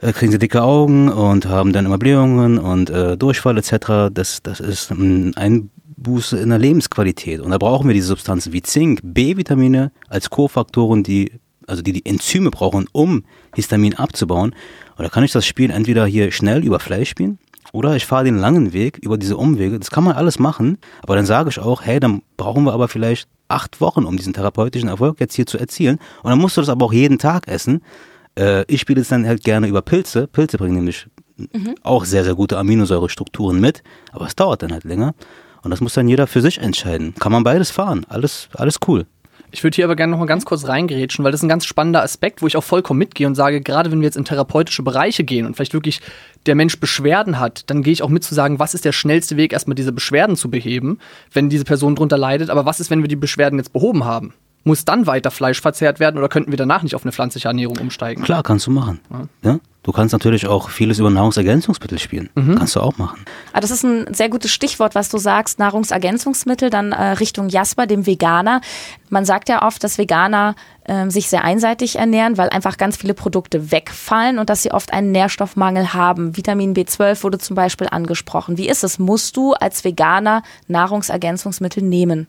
äh, 0.00 0.12
kriegen 0.12 0.30
sie 0.30 0.38
dicke 0.38 0.62
Augen 0.62 1.08
und 1.08 1.46
haben 1.46 1.72
dann 1.72 1.86
immer 1.86 1.98
Blähungen 1.98 2.58
und 2.58 2.90
äh, 2.90 3.16
Durchfall 3.16 3.56
etc. 3.56 4.12
Das, 4.12 4.42
das 4.42 4.60
ist 4.60 4.90
ein 4.90 5.34
Einbuße 5.34 6.38
in 6.38 6.50
der 6.50 6.58
Lebensqualität. 6.58 7.40
Und 7.40 7.52
da 7.52 7.58
brauchen 7.58 7.88
wir 7.88 7.94
diese 7.94 8.08
Substanzen 8.08 8.52
wie 8.52 8.60
Zink, 8.60 9.00
B-Vitamine 9.02 9.92
als 10.10 10.28
Kofaktoren, 10.28 11.02
die 11.02 11.32
also 11.66 11.82
die 11.82 11.92
die 11.92 12.06
Enzyme 12.06 12.50
brauchen, 12.50 12.86
um 12.92 13.24
Histamin 13.54 13.94
abzubauen. 13.94 14.54
Oder 14.98 15.10
kann 15.10 15.24
ich 15.24 15.32
das 15.32 15.46
Spiel 15.46 15.70
entweder 15.70 16.06
hier 16.06 16.30
schnell 16.32 16.64
über 16.64 16.80
Fleisch 16.80 17.10
spielen 17.10 17.38
oder 17.72 17.96
ich 17.96 18.06
fahre 18.06 18.24
den 18.24 18.38
langen 18.38 18.72
Weg 18.72 18.98
über 18.98 19.18
diese 19.18 19.36
Umwege. 19.36 19.78
Das 19.80 19.90
kann 19.90 20.04
man 20.04 20.14
alles 20.14 20.38
machen, 20.38 20.78
aber 21.02 21.16
dann 21.16 21.26
sage 21.26 21.50
ich 21.50 21.58
auch, 21.58 21.82
hey, 21.82 21.98
dann 21.98 22.22
brauchen 22.36 22.64
wir 22.64 22.72
aber 22.72 22.86
vielleicht 22.86 23.28
acht 23.48 23.80
Wochen, 23.80 24.04
um 24.04 24.16
diesen 24.16 24.32
therapeutischen 24.32 24.88
Erfolg 24.88 25.18
jetzt 25.18 25.34
hier 25.34 25.46
zu 25.46 25.58
erzielen. 25.58 25.98
Und 26.22 26.30
dann 26.30 26.38
musst 26.38 26.56
du 26.56 26.60
das 26.60 26.68
aber 26.68 26.86
auch 26.86 26.92
jeden 26.92 27.18
Tag 27.18 27.48
essen. 27.48 27.82
Äh, 28.38 28.64
ich 28.72 28.80
spiele 28.80 29.00
es 29.00 29.08
dann 29.08 29.26
halt 29.26 29.42
gerne 29.42 29.66
über 29.66 29.82
Pilze. 29.82 30.28
Pilze 30.28 30.56
bringen 30.56 30.76
nämlich 30.76 31.08
mhm. 31.36 31.74
auch 31.82 32.04
sehr, 32.04 32.22
sehr 32.22 32.36
gute 32.36 32.58
Aminosäurestrukturen 32.58 33.60
mit, 33.60 33.82
aber 34.12 34.26
es 34.26 34.36
dauert 34.36 34.62
dann 34.62 34.72
halt 34.72 34.84
länger. 34.84 35.14
Und 35.62 35.72
das 35.72 35.80
muss 35.80 35.94
dann 35.94 36.08
jeder 36.08 36.28
für 36.28 36.42
sich 36.42 36.58
entscheiden. 36.58 37.14
Kann 37.18 37.32
man 37.32 37.42
beides 37.42 37.72
fahren. 37.72 38.06
Alles, 38.08 38.48
alles 38.54 38.78
cool. 38.86 39.06
Ich 39.54 39.62
würde 39.62 39.76
hier 39.76 39.84
aber 39.84 39.94
gerne 39.94 40.10
noch 40.10 40.18
mal 40.18 40.26
ganz 40.26 40.44
kurz 40.44 40.66
reingerätschen, 40.66 41.24
weil 41.24 41.30
das 41.30 41.38
ist 41.38 41.44
ein 41.44 41.48
ganz 41.48 41.64
spannender 41.64 42.02
Aspekt, 42.02 42.42
wo 42.42 42.48
ich 42.48 42.56
auch 42.56 42.64
vollkommen 42.64 42.98
mitgehe 42.98 43.28
und 43.28 43.36
sage, 43.36 43.60
gerade 43.60 43.92
wenn 43.92 44.00
wir 44.00 44.06
jetzt 44.06 44.16
in 44.16 44.24
therapeutische 44.24 44.82
Bereiche 44.82 45.22
gehen 45.22 45.46
und 45.46 45.54
vielleicht 45.54 45.74
wirklich 45.74 46.00
der 46.46 46.56
Mensch 46.56 46.80
Beschwerden 46.80 47.38
hat, 47.38 47.70
dann 47.70 47.84
gehe 47.84 47.92
ich 47.92 48.02
auch 48.02 48.08
mit 48.08 48.24
zu 48.24 48.34
sagen, 48.34 48.58
was 48.58 48.74
ist 48.74 48.84
der 48.84 48.90
schnellste 48.90 49.36
Weg, 49.36 49.52
erstmal 49.52 49.76
diese 49.76 49.92
Beschwerden 49.92 50.34
zu 50.34 50.50
beheben, 50.50 50.98
wenn 51.32 51.50
diese 51.50 51.62
Person 51.62 51.94
darunter 51.94 52.18
leidet. 52.18 52.50
Aber 52.50 52.66
was 52.66 52.80
ist, 52.80 52.90
wenn 52.90 53.02
wir 53.02 53.08
die 53.08 53.14
Beschwerden 53.14 53.60
jetzt 53.60 53.72
behoben 53.72 54.04
haben? 54.04 54.34
Muss 54.64 54.84
dann 54.84 55.06
weiter 55.06 55.30
Fleisch 55.30 55.60
verzehrt 55.60 56.00
werden 56.00 56.18
oder 56.18 56.28
könnten 56.28 56.50
wir 56.50 56.56
danach 56.56 56.82
nicht 56.82 56.94
auf 56.94 57.04
eine 57.04 57.12
pflanzliche 57.12 57.48
Ernährung 57.48 57.78
umsteigen? 57.78 58.24
Klar, 58.24 58.42
kannst 58.42 58.66
du 58.66 58.70
machen. 58.70 59.00
Ja. 59.10 59.50
ja? 59.50 59.60
Du 59.84 59.92
kannst 59.92 60.14
natürlich 60.14 60.46
auch 60.46 60.70
vieles 60.70 60.98
über 60.98 61.10
Nahrungsergänzungsmittel 61.10 61.98
spielen. 61.98 62.30
Mhm. 62.34 62.56
Kannst 62.56 62.74
du 62.74 62.80
auch 62.80 62.96
machen. 62.96 63.22
Ah, 63.52 63.60
das 63.60 63.70
ist 63.70 63.84
ein 63.84 64.14
sehr 64.14 64.30
gutes 64.30 64.50
Stichwort, 64.50 64.94
was 64.94 65.10
du 65.10 65.18
sagst. 65.18 65.58
Nahrungsergänzungsmittel, 65.58 66.70
dann 66.70 66.92
äh, 66.92 67.02
Richtung 67.10 67.50
Jasper, 67.50 67.86
dem 67.86 68.06
Veganer. 68.06 68.62
Man 69.10 69.26
sagt 69.26 69.50
ja 69.50 69.62
oft, 69.62 69.84
dass 69.84 69.98
Veganer 69.98 70.54
äh, 70.84 71.10
sich 71.10 71.28
sehr 71.28 71.44
einseitig 71.44 71.96
ernähren, 71.98 72.38
weil 72.38 72.48
einfach 72.48 72.78
ganz 72.78 72.96
viele 72.96 73.12
Produkte 73.12 73.70
wegfallen 73.70 74.38
und 74.38 74.48
dass 74.48 74.62
sie 74.62 74.72
oft 74.72 74.90
einen 74.94 75.12
Nährstoffmangel 75.12 75.92
haben. 75.92 76.34
Vitamin 76.34 76.74
B12 76.74 77.22
wurde 77.22 77.36
zum 77.36 77.54
Beispiel 77.54 77.88
angesprochen. 77.90 78.56
Wie 78.56 78.68
ist 78.70 78.84
es? 78.84 78.98
Musst 78.98 79.36
du 79.36 79.52
als 79.52 79.84
Veganer 79.84 80.42
Nahrungsergänzungsmittel 80.66 81.82
nehmen? 81.82 82.26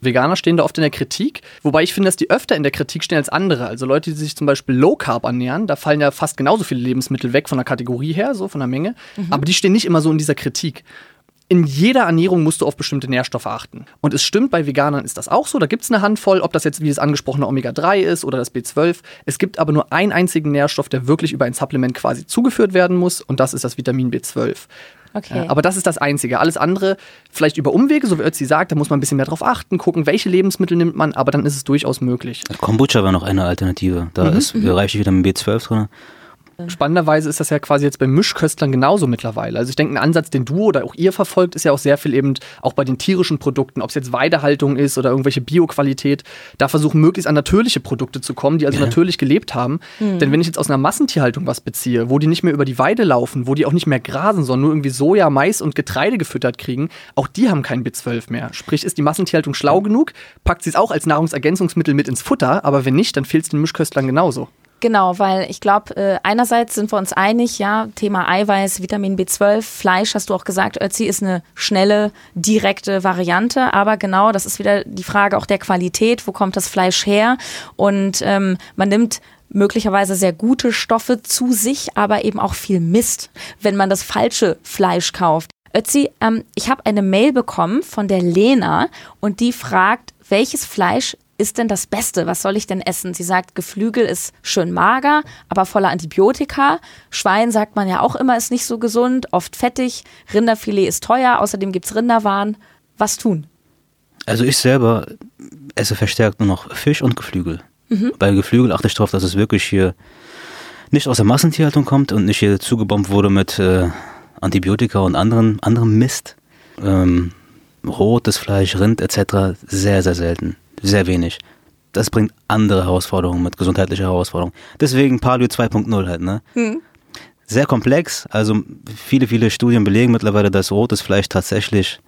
Veganer 0.00 0.36
stehen 0.36 0.56
da 0.56 0.64
oft 0.64 0.76
in 0.78 0.82
der 0.82 0.90
Kritik, 0.90 1.42
wobei 1.62 1.82
ich 1.82 1.92
finde, 1.92 2.08
dass 2.08 2.16
die 2.16 2.30
öfter 2.30 2.56
in 2.56 2.62
der 2.62 2.72
Kritik 2.72 3.04
stehen 3.04 3.18
als 3.18 3.28
andere. 3.28 3.66
Also 3.66 3.86
Leute, 3.86 4.10
die 4.10 4.16
sich 4.16 4.36
zum 4.36 4.46
Beispiel 4.46 4.74
Low 4.74 4.96
Carb 4.96 5.24
ernähren, 5.24 5.66
da 5.66 5.76
fallen 5.76 6.00
ja 6.00 6.10
fast 6.10 6.36
genauso 6.36 6.64
viele 6.64 6.80
Lebensmittel 6.80 7.32
weg 7.32 7.48
von 7.48 7.58
der 7.58 7.64
Kategorie 7.64 8.12
her, 8.12 8.34
so 8.34 8.48
von 8.48 8.60
der 8.60 8.68
Menge. 8.68 8.94
Mhm. 9.16 9.26
Aber 9.30 9.44
die 9.44 9.54
stehen 9.54 9.72
nicht 9.72 9.84
immer 9.84 10.00
so 10.00 10.10
in 10.10 10.18
dieser 10.18 10.34
Kritik 10.34 10.84
in 11.50 11.64
jeder 11.64 12.02
Ernährung 12.02 12.44
musst 12.44 12.60
du 12.60 12.66
auf 12.66 12.76
bestimmte 12.76 13.10
Nährstoffe 13.10 13.46
achten. 13.46 13.84
Und 14.00 14.14
es 14.14 14.22
stimmt, 14.22 14.52
bei 14.52 14.68
Veganern 14.68 15.04
ist 15.04 15.18
das 15.18 15.26
auch 15.26 15.48
so. 15.48 15.58
Da 15.58 15.66
gibt 15.66 15.82
es 15.82 15.90
eine 15.90 16.00
Handvoll, 16.00 16.40
ob 16.42 16.52
das 16.52 16.62
jetzt 16.62 16.80
wie 16.80 16.88
das 16.88 17.00
angesprochene 17.00 17.44
Omega-3 17.44 17.98
ist 17.98 18.24
oder 18.24 18.38
das 18.38 18.54
B12. 18.54 18.98
Es 19.26 19.40
gibt 19.40 19.58
aber 19.58 19.72
nur 19.72 19.92
einen 19.92 20.12
einzigen 20.12 20.52
Nährstoff, 20.52 20.88
der 20.88 21.08
wirklich 21.08 21.32
über 21.32 21.46
ein 21.46 21.52
Supplement 21.52 21.92
quasi 21.92 22.24
zugeführt 22.24 22.72
werden 22.72 22.96
muss. 22.96 23.20
Und 23.20 23.40
das 23.40 23.52
ist 23.52 23.64
das 23.64 23.76
Vitamin 23.76 24.12
B12. 24.12 24.54
Okay. 25.12 25.46
aber 25.48 25.60
das 25.60 25.76
ist 25.76 25.88
das 25.88 25.98
Einzige. 25.98 26.38
Alles 26.38 26.56
andere, 26.56 26.96
vielleicht 27.32 27.56
über 27.56 27.74
Umwege, 27.74 28.06
so 28.06 28.20
wie 28.20 28.22
Ötzi 28.22 28.44
sagt, 28.44 28.70
da 28.70 28.76
muss 28.76 28.90
man 28.90 28.98
ein 28.98 29.00
bisschen 29.00 29.16
mehr 29.16 29.26
drauf 29.26 29.42
achten, 29.42 29.76
gucken, 29.76 30.06
welche 30.06 30.28
Lebensmittel 30.28 30.76
nimmt 30.76 30.94
man, 30.94 31.14
aber 31.14 31.32
dann 31.32 31.44
ist 31.44 31.56
es 31.56 31.64
durchaus 31.64 32.00
möglich. 32.00 32.44
Kombucha 32.60 33.02
war 33.02 33.10
noch 33.10 33.24
eine 33.24 33.44
Alternative. 33.44 34.08
Da 34.14 34.30
mhm. 34.30 34.36
ist 34.36 34.54
mhm. 34.54 34.68
reichlich 34.68 35.00
Vitamin 35.00 35.24
B12 35.24 35.66
drin. 35.66 35.88
Spannenderweise 36.68 37.28
ist 37.28 37.40
das 37.40 37.50
ja 37.50 37.58
quasi 37.58 37.84
jetzt 37.84 37.98
bei 37.98 38.06
Mischköstlern 38.06 38.72
genauso 38.72 39.06
mittlerweile. 39.06 39.58
Also 39.58 39.70
ich 39.70 39.76
denke, 39.76 39.94
ein 39.94 39.98
Ansatz, 39.98 40.30
den 40.30 40.44
du 40.44 40.64
oder 40.64 40.84
auch 40.84 40.94
ihr 40.94 41.12
verfolgt, 41.12 41.54
ist 41.54 41.64
ja 41.64 41.72
auch 41.72 41.78
sehr 41.78 41.98
viel 41.98 42.14
eben 42.14 42.34
auch 42.62 42.72
bei 42.72 42.84
den 42.84 42.98
tierischen 42.98 43.38
Produkten, 43.38 43.82
ob 43.82 43.90
es 43.90 43.94
jetzt 43.94 44.12
Weidehaltung 44.12 44.76
ist 44.76 44.98
oder 44.98 45.10
irgendwelche 45.10 45.40
Bioqualität, 45.40 46.24
da 46.58 46.68
versuchen 46.68 47.00
möglichst 47.00 47.28
an 47.28 47.34
natürliche 47.34 47.80
Produkte 47.80 48.20
zu 48.20 48.34
kommen, 48.34 48.58
die 48.58 48.66
also 48.66 48.78
ja. 48.78 48.86
natürlich 48.86 49.18
gelebt 49.18 49.54
haben. 49.54 49.80
Mhm. 49.98 50.18
Denn 50.18 50.32
wenn 50.32 50.40
ich 50.40 50.46
jetzt 50.46 50.58
aus 50.58 50.68
einer 50.68 50.78
Massentierhaltung 50.78 51.46
was 51.46 51.60
beziehe, 51.60 52.10
wo 52.10 52.18
die 52.18 52.26
nicht 52.26 52.42
mehr 52.42 52.52
über 52.52 52.64
die 52.64 52.78
Weide 52.78 53.04
laufen, 53.04 53.46
wo 53.46 53.54
die 53.54 53.66
auch 53.66 53.72
nicht 53.72 53.86
mehr 53.86 54.00
grasen, 54.00 54.44
sondern 54.44 54.62
nur 54.62 54.70
irgendwie 54.72 54.90
Soja, 54.90 55.30
Mais 55.30 55.60
und 55.60 55.74
Getreide 55.74 56.18
gefüttert 56.18 56.58
kriegen, 56.58 56.88
auch 57.14 57.28
die 57.28 57.48
haben 57.48 57.62
kein 57.62 57.84
B12 57.84 58.30
mehr. 58.30 58.50
Sprich, 58.52 58.84
ist 58.84 58.98
die 58.98 59.02
Massentierhaltung 59.02 59.54
schlau 59.54 59.80
genug, 59.80 60.12
packt 60.44 60.62
sie 60.62 60.70
es 60.70 60.76
auch 60.76 60.90
als 60.90 61.06
Nahrungsergänzungsmittel 61.06 61.94
mit 61.94 62.08
ins 62.08 62.22
Futter, 62.22 62.64
aber 62.64 62.84
wenn 62.84 62.94
nicht, 62.94 63.16
dann 63.16 63.24
fehlt 63.24 63.44
es 63.44 63.50
den 63.50 63.60
Mischköstlern 63.60 64.06
genauso. 64.06 64.48
Genau, 64.80 65.18
weil 65.18 65.50
ich 65.50 65.60
glaube, 65.60 65.94
äh, 65.96 66.18
einerseits 66.22 66.74
sind 66.74 66.90
wir 66.90 66.96
uns 66.96 67.12
einig, 67.12 67.58
ja, 67.58 67.88
Thema 67.94 68.28
Eiweiß, 68.28 68.80
Vitamin 68.80 69.16
B12, 69.16 69.60
Fleisch, 69.60 70.14
hast 70.14 70.30
du 70.30 70.34
auch 70.34 70.44
gesagt, 70.44 70.80
Ötzi 70.80 71.04
ist 71.04 71.22
eine 71.22 71.42
schnelle, 71.54 72.12
direkte 72.34 73.04
Variante, 73.04 73.74
aber 73.74 73.98
genau, 73.98 74.32
das 74.32 74.46
ist 74.46 74.58
wieder 74.58 74.82
die 74.84 75.04
Frage 75.04 75.36
auch 75.36 75.44
der 75.44 75.58
Qualität, 75.58 76.26
wo 76.26 76.32
kommt 76.32 76.56
das 76.56 76.66
Fleisch 76.66 77.04
her? 77.04 77.36
Und 77.76 78.22
ähm, 78.24 78.56
man 78.76 78.88
nimmt 78.88 79.20
möglicherweise 79.50 80.14
sehr 80.14 80.32
gute 80.32 80.72
Stoffe 80.72 81.22
zu 81.22 81.52
sich, 81.52 81.88
aber 81.96 82.24
eben 82.24 82.40
auch 82.40 82.54
viel 82.54 82.80
Mist, 82.80 83.30
wenn 83.60 83.76
man 83.76 83.90
das 83.90 84.02
falsche 84.02 84.56
Fleisch 84.62 85.12
kauft. 85.12 85.50
Ötzi, 85.74 86.10
ähm, 86.22 86.44
ich 86.54 86.70
habe 86.70 86.86
eine 86.86 87.02
Mail 87.02 87.32
bekommen 87.32 87.82
von 87.82 88.08
der 88.08 88.22
Lena 88.22 88.88
und 89.20 89.40
die 89.40 89.52
fragt, 89.52 90.14
welches 90.28 90.64
Fleisch 90.64 91.16
ist 91.40 91.58
denn 91.58 91.68
das 91.68 91.86
Beste? 91.86 92.26
Was 92.26 92.42
soll 92.42 92.56
ich 92.56 92.66
denn 92.66 92.80
essen? 92.80 93.14
Sie 93.14 93.22
sagt, 93.22 93.54
Geflügel 93.54 94.04
ist 94.04 94.32
schön 94.42 94.72
mager, 94.72 95.22
aber 95.48 95.64
voller 95.64 95.88
Antibiotika. 95.88 96.78
Schwein 97.10 97.50
sagt 97.50 97.74
man 97.76 97.88
ja 97.88 98.00
auch 98.00 98.14
immer, 98.14 98.36
ist 98.36 98.50
nicht 98.50 98.66
so 98.66 98.78
gesund, 98.78 99.32
oft 99.32 99.56
fettig. 99.56 100.04
Rinderfilet 100.32 100.86
ist 100.86 101.02
teuer, 101.02 101.38
außerdem 101.40 101.72
gibt 101.72 101.86
es 101.86 101.96
Rinderwaren. 101.96 102.56
Was 102.98 103.16
tun? 103.16 103.46
Also 104.26 104.44
ich 104.44 104.58
selber 104.58 105.06
esse 105.74 105.96
verstärkt 105.96 106.40
nur 106.40 106.46
noch 106.46 106.74
Fisch 106.74 107.02
und 107.02 107.16
Geflügel. 107.16 107.60
Mhm. 107.88 108.12
Bei 108.18 108.30
Geflügel 108.30 108.70
achte 108.72 108.86
ich 108.86 108.94
darauf, 108.94 109.10
dass 109.10 109.22
es 109.22 109.36
wirklich 109.36 109.64
hier 109.64 109.94
nicht 110.90 111.08
aus 111.08 111.16
der 111.16 111.26
Massentierhaltung 111.26 111.84
kommt 111.84 112.12
und 112.12 112.26
nicht 112.26 112.38
hier 112.38 112.60
zugebombt 112.60 113.08
wurde 113.08 113.30
mit 113.30 113.58
äh, 113.58 113.88
Antibiotika 114.40 115.00
und 115.00 115.16
anderen, 115.16 115.58
anderem 115.62 115.96
Mist. 115.96 116.36
Ähm, 116.82 117.32
rotes 117.86 118.36
Fleisch, 118.36 118.76
Rind 118.76 119.00
etc. 119.00 119.58
sehr, 119.66 120.02
sehr 120.02 120.14
selten 120.14 120.56
sehr 120.82 121.06
wenig. 121.06 121.38
Das 121.92 122.10
bringt 122.10 122.32
andere 122.48 122.84
Herausforderungen 122.84 123.42
mit, 123.42 123.56
gesundheitliche 123.56 124.04
Herausforderungen. 124.04 124.54
Deswegen 124.78 125.20
Paleo 125.20 125.46
2.0 125.46 126.06
halt, 126.06 126.20
ne? 126.20 126.42
Hm. 126.54 126.80
Sehr 127.46 127.66
komplex, 127.66 128.26
also 128.30 128.62
viele, 128.94 129.26
viele 129.26 129.50
Studien 129.50 129.82
belegen 129.82 130.12
mittlerweile, 130.12 130.52
dass 130.52 130.70
rotes 130.70 131.00
Fleisch 131.00 131.28
tatsächlich 131.28 132.00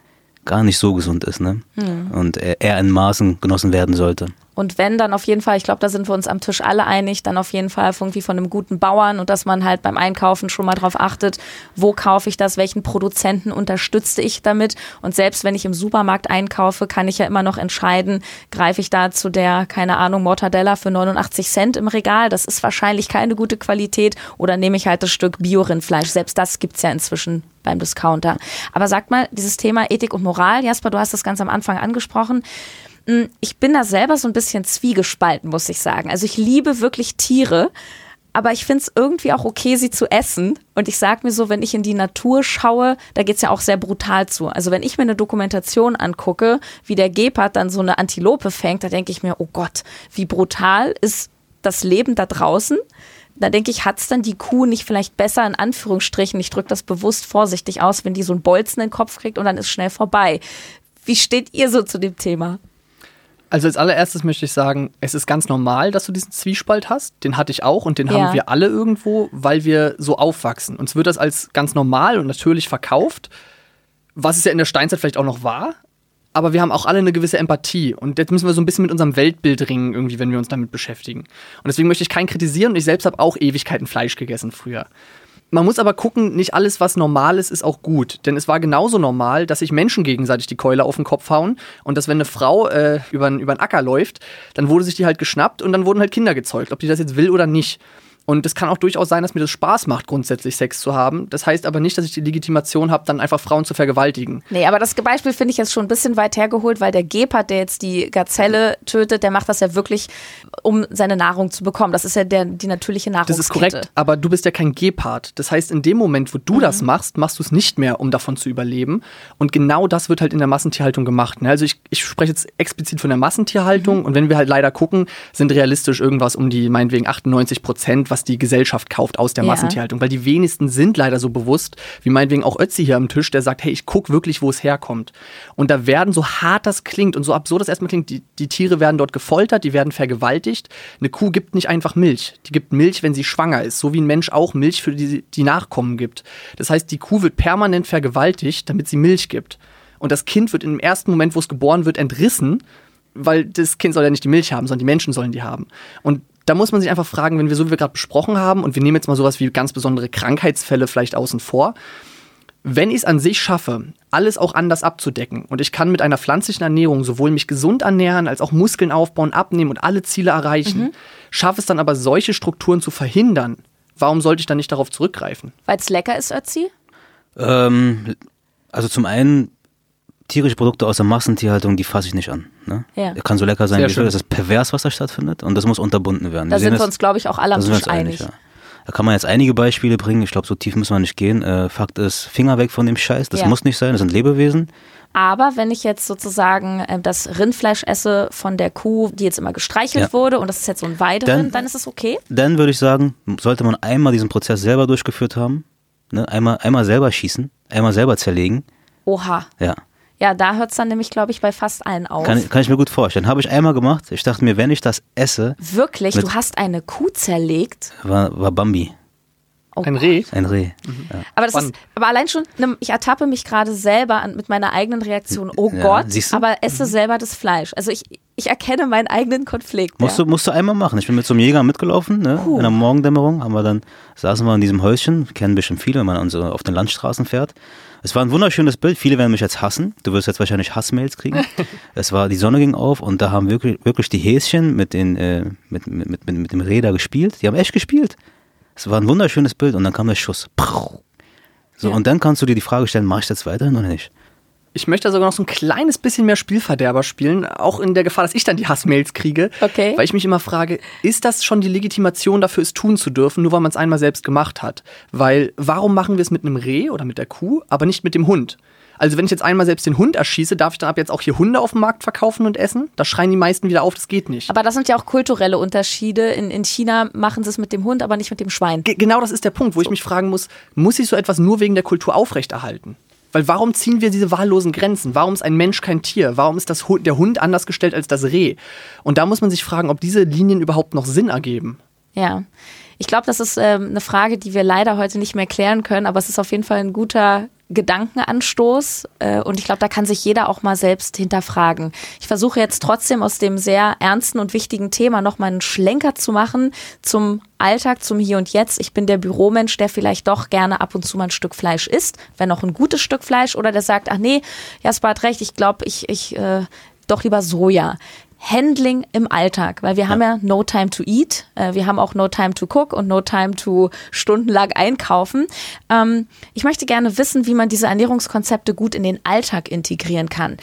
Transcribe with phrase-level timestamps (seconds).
[0.44, 1.60] gar nicht so gesund ist, ne?
[1.74, 2.12] Hm.
[2.12, 4.26] Und eher in Maßen genossen werden sollte.
[4.54, 6.86] Und wenn, dann auf jeden Fall, ich glaube, da sind wir uns am Tisch alle
[6.86, 9.96] einig, dann auf jeden Fall irgendwie von einem guten Bauern und dass man halt beim
[9.96, 11.38] Einkaufen schon mal drauf achtet,
[11.74, 14.74] wo kaufe ich das, welchen Produzenten unterstütze ich damit.
[15.00, 18.90] Und selbst wenn ich im Supermarkt einkaufe, kann ich ja immer noch entscheiden, greife ich
[18.90, 23.34] da zu der, keine Ahnung, Mortadella für 89 Cent im Regal, das ist wahrscheinlich keine
[23.34, 26.08] gute Qualität, oder nehme ich halt das Stück Bio-Rindfleisch.
[26.08, 28.36] Selbst das gibt's ja inzwischen beim Discounter.
[28.72, 31.78] Aber sag mal, dieses Thema Ethik und Moral, Jasper, du hast das ganz am Anfang
[31.78, 32.42] angesprochen.
[33.06, 36.10] Hm, ich bin da selber so ein bisschen zwiegespalten, muss ich sagen.
[36.10, 37.70] Also ich liebe wirklich Tiere,
[38.32, 40.58] aber ich finde es irgendwie auch okay, sie zu essen.
[40.74, 43.50] Und ich sage mir so, wenn ich in die Natur schaue, da geht es ja
[43.50, 44.48] auch sehr brutal zu.
[44.48, 48.84] Also wenn ich mir eine Dokumentation angucke, wie der Gepard dann so eine Antilope fängt,
[48.84, 49.82] da denke ich mir, oh Gott,
[50.12, 51.30] wie brutal ist
[51.60, 52.78] das Leben da draußen.
[53.34, 56.68] Da denke ich, hat es dann die Kuh nicht vielleicht besser, in Anführungsstrichen, ich drücke
[56.68, 59.58] das bewusst vorsichtig aus, wenn die so einen Bolzen in den Kopf kriegt und dann
[59.58, 60.40] ist schnell vorbei.
[61.04, 62.58] Wie steht ihr so zu dem Thema?
[63.52, 67.22] Also als allererstes möchte ich sagen, es ist ganz normal, dass du diesen Zwiespalt hast.
[67.22, 68.14] Den hatte ich auch und den ja.
[68.14, 70.76] haben wir alle irgendwo, weil wir so aufwachsen.
[70.76, 73.28] Uns wird das als ganz normal und natürlich verkauft,
[74.14, 75.74] was es ja in der Steinzeit vielleicht auch noch war.
[76.32, 77.94] Aber wir haben auch alle eine gewisse Empathie.
[77.94, 80.48] Und jetzt müssen wir so ein bisschen mit unserem Weltbild ringen, irgendwie, wenn wir uns
[80.48, 81.20] damit beschäftigen.
[81.20, 84.86] Und deswegen möchte ich keinen kritisieren und ich selbst habe auch Ewigkeiten Fleisch gegessen früher.
[85.54, 88.20] Man muss aber gucken, nicht alles, was normal ist, ist auch gut.
[88.24, 91.58] Denn es war genauso normal, dass sich Menschen gegenseitig die Keule auf den Kopf hauen
[91.84, 94.20] und dass, wenn eine Frau äh, über einen Acker läuft,
[94.54, 96.98] dann wurde sich die halt geschnappt und dann wurden halt Kinder gezeugt, ob die das
[96.98, 97.82] jetzt will oder nicht.
[98.24, 101.28] Und es kann auch durchaus sein, dass mir das Spaß macht, grundsätzlich Sex zu haben.
[101.30, 104.44] Das heißt aber nicht, dass ich die Legitimation habe, dann einfach Frauen zu vergewaltigen.
[104.50, 107.50] Nee, aber das Beispiel finde ich jetzt schon ein bisschen weit hergeholt, weil der Gepard,
[107.50, 110.06] der jetzt die Gazelle tötet, der macht das ja wirklich,
[110.62, 111.92] um seine Nahrung zu bekommen.
[111.92, 113.36] Das ist ja der, die natürliche Nahrungskette.
[113.36, 115.38] Das ist korrekt, aber du bist ja kein Gepard.
[115.38, 116.60] Das heißt, in dem Moment, wo du mhm.
[116.60, 119.02] das machst, machst du es nicht mehr, um davon zu überleben.
[119.38, 121.42] Und genau das wird halt in der Massentierhaltung gemacht.
[121.42, 121.48] Ne?
[121.48, 124.04] Also ich, ich spreche jetzt explizit von der Massentierhaltung mhm.
[124.04, 128.24] und wenn wir halt leider gucken, sind realistisch irgendwas um die meinetwegen 98 Prozent, was
[128.24, 129.50] die Gesellschaft kauft aus der ja.
[129.50, 130.02] Massentierhaltung.
[130.02, 133.40] Weil die wenigsten sind leider so bewusst, wie meinetwegen auch Ötzi hier am Tisch, der
[133.40, 135.12] sagt, hey, ich gucke wirklich, wo es herkommt.
[135.54, 138.48] Und da werden, so hart das klingt und so absurd das erstmal klingt, die, die
[138.48, 140.68] Tiere werden dort gefoltert, die werden vergewaltigt.
[141.00, 142.34] Eine Kuh gibt nicht einfach Milch.
[142.46, 143.78] Die gibt Milch, wenn sie schwanger ist.
[143.78, 146.22] So wie ein Mensch auch Milch für die, die Nachkommen gibt.
[146.56, 149.58] Das heißt, die Kuh wird permanent vergewaltigt, damit sie Milch gibt.
[149.98, 152.62] Und das Kind wird im ersten Moment, wo es geboren wird, entrissen,
[153.14, 155.68] weil das Kind soll ja nicht die Milch haben, sondern die Menschen sollen die haben.
[156.02, 158.64] Und da muss man sich einfach fragen, wenn wir so wie wir gerade besprochen haben,
[158.64, 161.74] und wir nehmen jetzt mal sowas wie ganz besondere Krankheitsfälle vielleicht außen vor,
[162.64, 166.16] Wenn ich es an sich schaffe, alles auch anders abzudecken und ich kann mit einer
[166.16, 170.80] pflanzlichen Ernährung sowohl mich gesund ernähren, als auch Muskeln aufbauen, abnehmen und alle Ziele erreichen,
[170.80, 170.92] mhm.
[171.30, 173.56] schaffe es dann aber solche Strukturen zu verhindern,
[173.98, 175.52] warum sollte ich dann nicht darauf zurückgreifen?
[175.66, 176.70] Weil es lecker ist, Ötzi?
[177.36, 178.14] Ähm,
[178.70, 179.50] also zum einen
[180.32, 182.46] tierische Produkte aus der Massentierhaltung, die fasse ich nicht an.
[182.66, 182.84] Ne?
[182.94, 183.14] Ja.
[183.14, 184.04] Kann so lecker sein, Sehr wie will.
[184.04, 186.50] Das ist pervers, was da stattfindet und das muss unterbunden werden.
[186.50, 187.88] Da wir sind wir uns, glaube ich, auch alle am Tisch einig.
[187.88, 188.28] einig ja.
[188.84, 190.22] Da kann man jetzt einige Beispiele bringen.
[190.22, 191.42] Ich glaube, so tief müssen wir nicht gehen.
[191.42, 193.28] Äh, Fakt ist, Finger weg von dem Scheiß.
[193.28, 193.46] Das ja.
[193.46, 193.92] muss nicht sein.
[193.92, 194.68] Das sind Lebewesen.
[195.12, 199.52] Aber wenn ich jetzt sozusagen äh, das Rindfleisch esse von der Kuh, die jetzt immer
[199.52, 200.12] gestreichelt ja.
[200.12, 202.18] wurde und das ist jetzt so ein Weiderind, dann, dann ist es okay?
[202.28, 205.64] Dann würde ich sagen, sollte man einmal diesen Prozess selber durchgeführt haben.
[206.10, 206.26] Ne?
[206.28, 208.64] Einmal, einmal selber schießen, einmal selber zerlegen.
[209.04, 209.46] Oha.
[209.60, 209.74] Ja.
[210.22, 212.24] Ja, da hört es dann nämlich, glaube ich, bei fast allen auf.
[212.24, 213.26] Kann, kann ich mir gut vorstellen.
[213.26, 214.04] Habe ich einmal gemacht.
[214.12, 215.56] Ich dachte mir, wenn ich das esse.
[215.58, 216.14] Wirklich?
[216.14, 217.92] Du hast eine Kuh zerlegt?
[218.04, 218.92] War, war Bambi.
[219.74, 220.22] Oh ein Reh?
[220.30, 220.70] Ein Reh.
[220.86, 221.06] Mhm.
[221.12, 221.22] Ja.
[221.34, 224.72] Aber das ist, aber allein schon, ne, ich ertappe mich gerade selber an, mit meiner
[224.72, 225.50] eigenen Reaktion.
[225.56, 226.88] Oh ja, Gott, aber esse mhm.
[226.88, 227.72] selber das Fleisch.
[227.74, 228.04] Also ich,
[228.36, 230.00] ich erkenne meinen eigenen Konflikt.
[230.00, 230.24] Musst, ja.
[230.24, 231.00] du, musst du einmal machen.
[231.00, 232.40] Ich bin mit so einem Jäger mitgelaufen, ne?
[232.46, 233.80] in der Morgendämmerung, haben wir dann,
[234.14, 237.54] saßen wir in diesem Häuschen, kennen bestimmt viele, wenn man so auf den Landstraßen fährt.
[238.04, 238.98] Es war ein wunderschönes Bild.
[238.98, 239.94] Viele werden mich jetzt hassen.
[240.02, 241.44] Du wirst jetzt wahrscheinlich Hassmails kriegen.
[241.94, 245.16] es war, die Sonne ging auf und da haben wirklich, wirklich die Häschen mit, den,
[245.16, 247.40] äh, mit, mit, mit, mit dem da gespielt.
[247.40, 248.16] Die haben echt gespielt.
[248.74, 250.48] Es war ein wunderschönes Bild und dann kam der Schuss.
[251.76, 251.94] So, ja.
[251.94, 254.10] und dann kannst du dir die Frage stellen, mache ich das weiterhin oder nicht?
[254.74, 258.24] Ich möchte sogar noch so ein kleines bisschen mehr Spielverderber spielen, auch in der Gefahr,
[258.24, 259.50] dass ich dann die Hassmails kriege.
[259.60, 259.92] Okay.
[259.96, 263.42] Weil ich mich immer frage, ist das schon die Legitimation dafür, es tun zu dürfen,
[263.42, 264.82] nur weil man es einmal selbst gemacht hat?
[265.10, 268.14] Weil warum machen wir es mit einem Reh oder mit der Kuh, aber nicht mit
[268.14, 268.56] dem Hund?
[268.98, 271.20] Also wenn ich jetzt einmal selbst den Hund erschieße, darf ich dann ab jetzt auch
[271.20, 272.88] hier Hunde auf dem Markt verkaufen und essen?
[272.96, 274.48] Da schreien die meisten wieder auf, das geht nicht.
[274.48, 276.30] Aber das sind ja auch kulturelle Unterschiede.
[276.30, 278.84] In, in China machen sie es mit dem Hund, aber nicht mit dem Schwein.
[278.84, 279.82] G genau das ist der Punkt, wo so.
[279.82, 282.96] ich mich fragen muss, muss ich so etwas nur wegen der Kultur aufrechterhalten?
[283.32, 285.14] Weil warum ziehen wir diese wahllosen Grenzen?
[285.14, 286.36] Warum ist ein Mensch kein Tier?
[286.36, 288.56] Warum ist das Hund, der Hund anders gestellt als das Reh?
[289.02, 291.78] Und da muss man sich fragen, ob diese Linien überhaupt noch Sinn ergeben.
[292.12, 292.44] Ja.
[292.98, 296.06] Ich glaube, das ist ähm, eine Frage, die wir leider heute nicht mehr klären können,
[296.06, 300.06] aber es ist auf jeden Fall ein guter Gedankenanstoß äh, und ich glaube, da kann
[300.06, 301.92] sich jeder auch mal selbst hinterfragen.
[302.20, 306.32] Ich versuche jetzt trotzdem aus dem sehr ernsten und wichtigen Thema nochmal einen Schlenker zu
[306.32, 308.80] machen zum Alltag, zum Hier und Jetzt.
[308.80, 311.86] Ich bin der Büromensch, der vielleicht doch gerne ab und zu mal ein Stück Fleisch
[311.86, 314.42] isst, wenn auch ein gutes Stück Fleisch oder der sagt, ach nee,
[314.82, 316.62] Jasper hat recht, ich glaube, ich, ich äh,
[317.06, 317.96] doch lieber Soja.
[318.42, 320.10] Handling im Alltag, weil wir ja.
[320.10, 323.06] haben ja No Time to Eat, äh, wir haben auch No Time to Cook und
[323.06, 325.46] No Time to stundenlang einkaufen.
[325.88, 330.56] Ähm, ich möchte gerne wissen, wie man diese Ernährungskonzepte gut in den Alltag integrieren kann.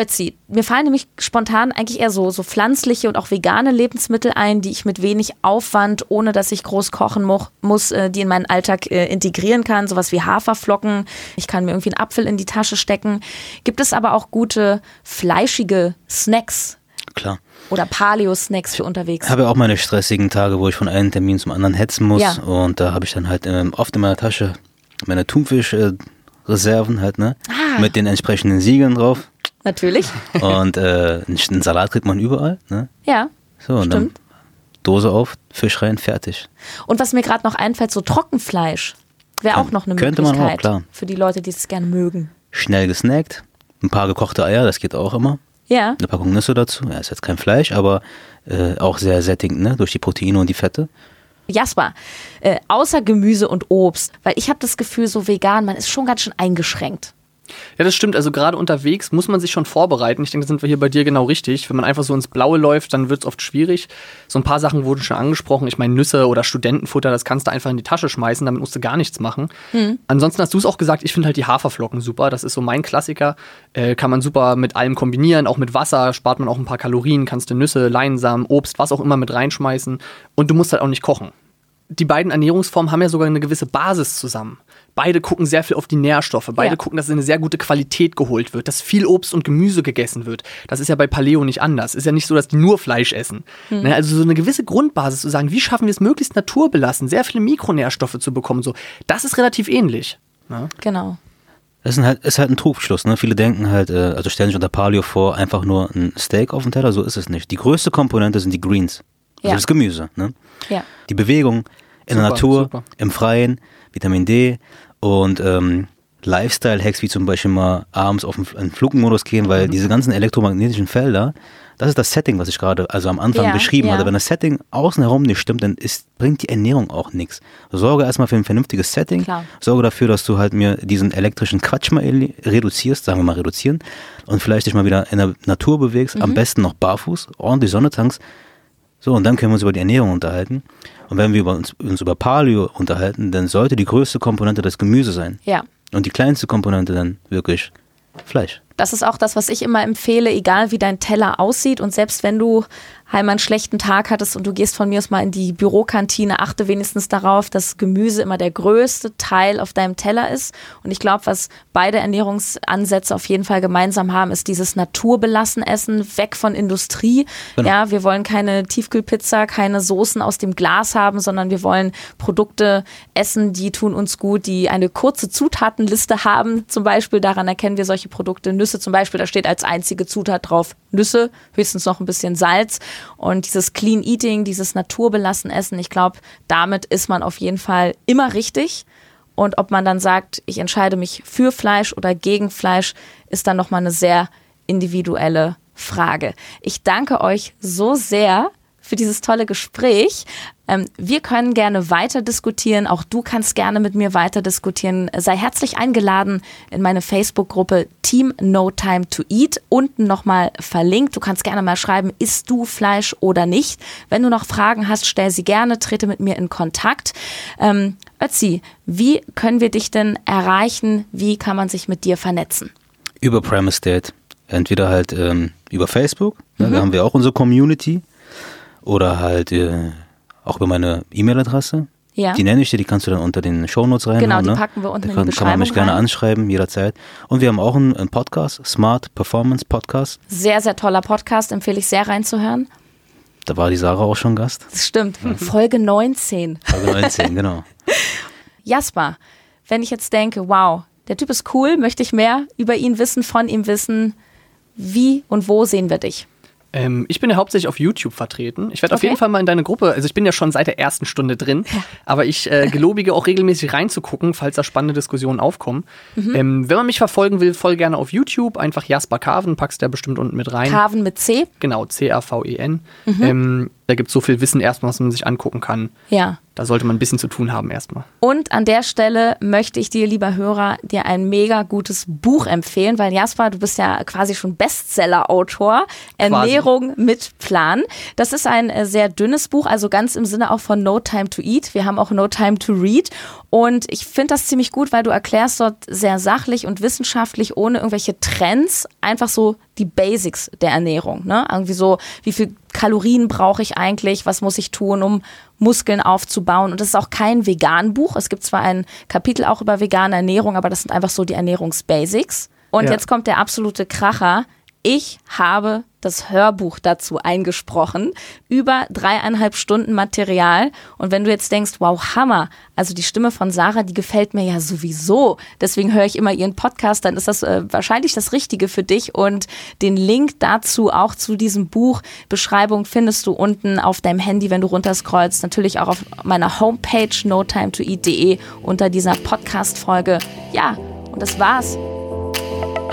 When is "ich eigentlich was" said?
303.60-304.40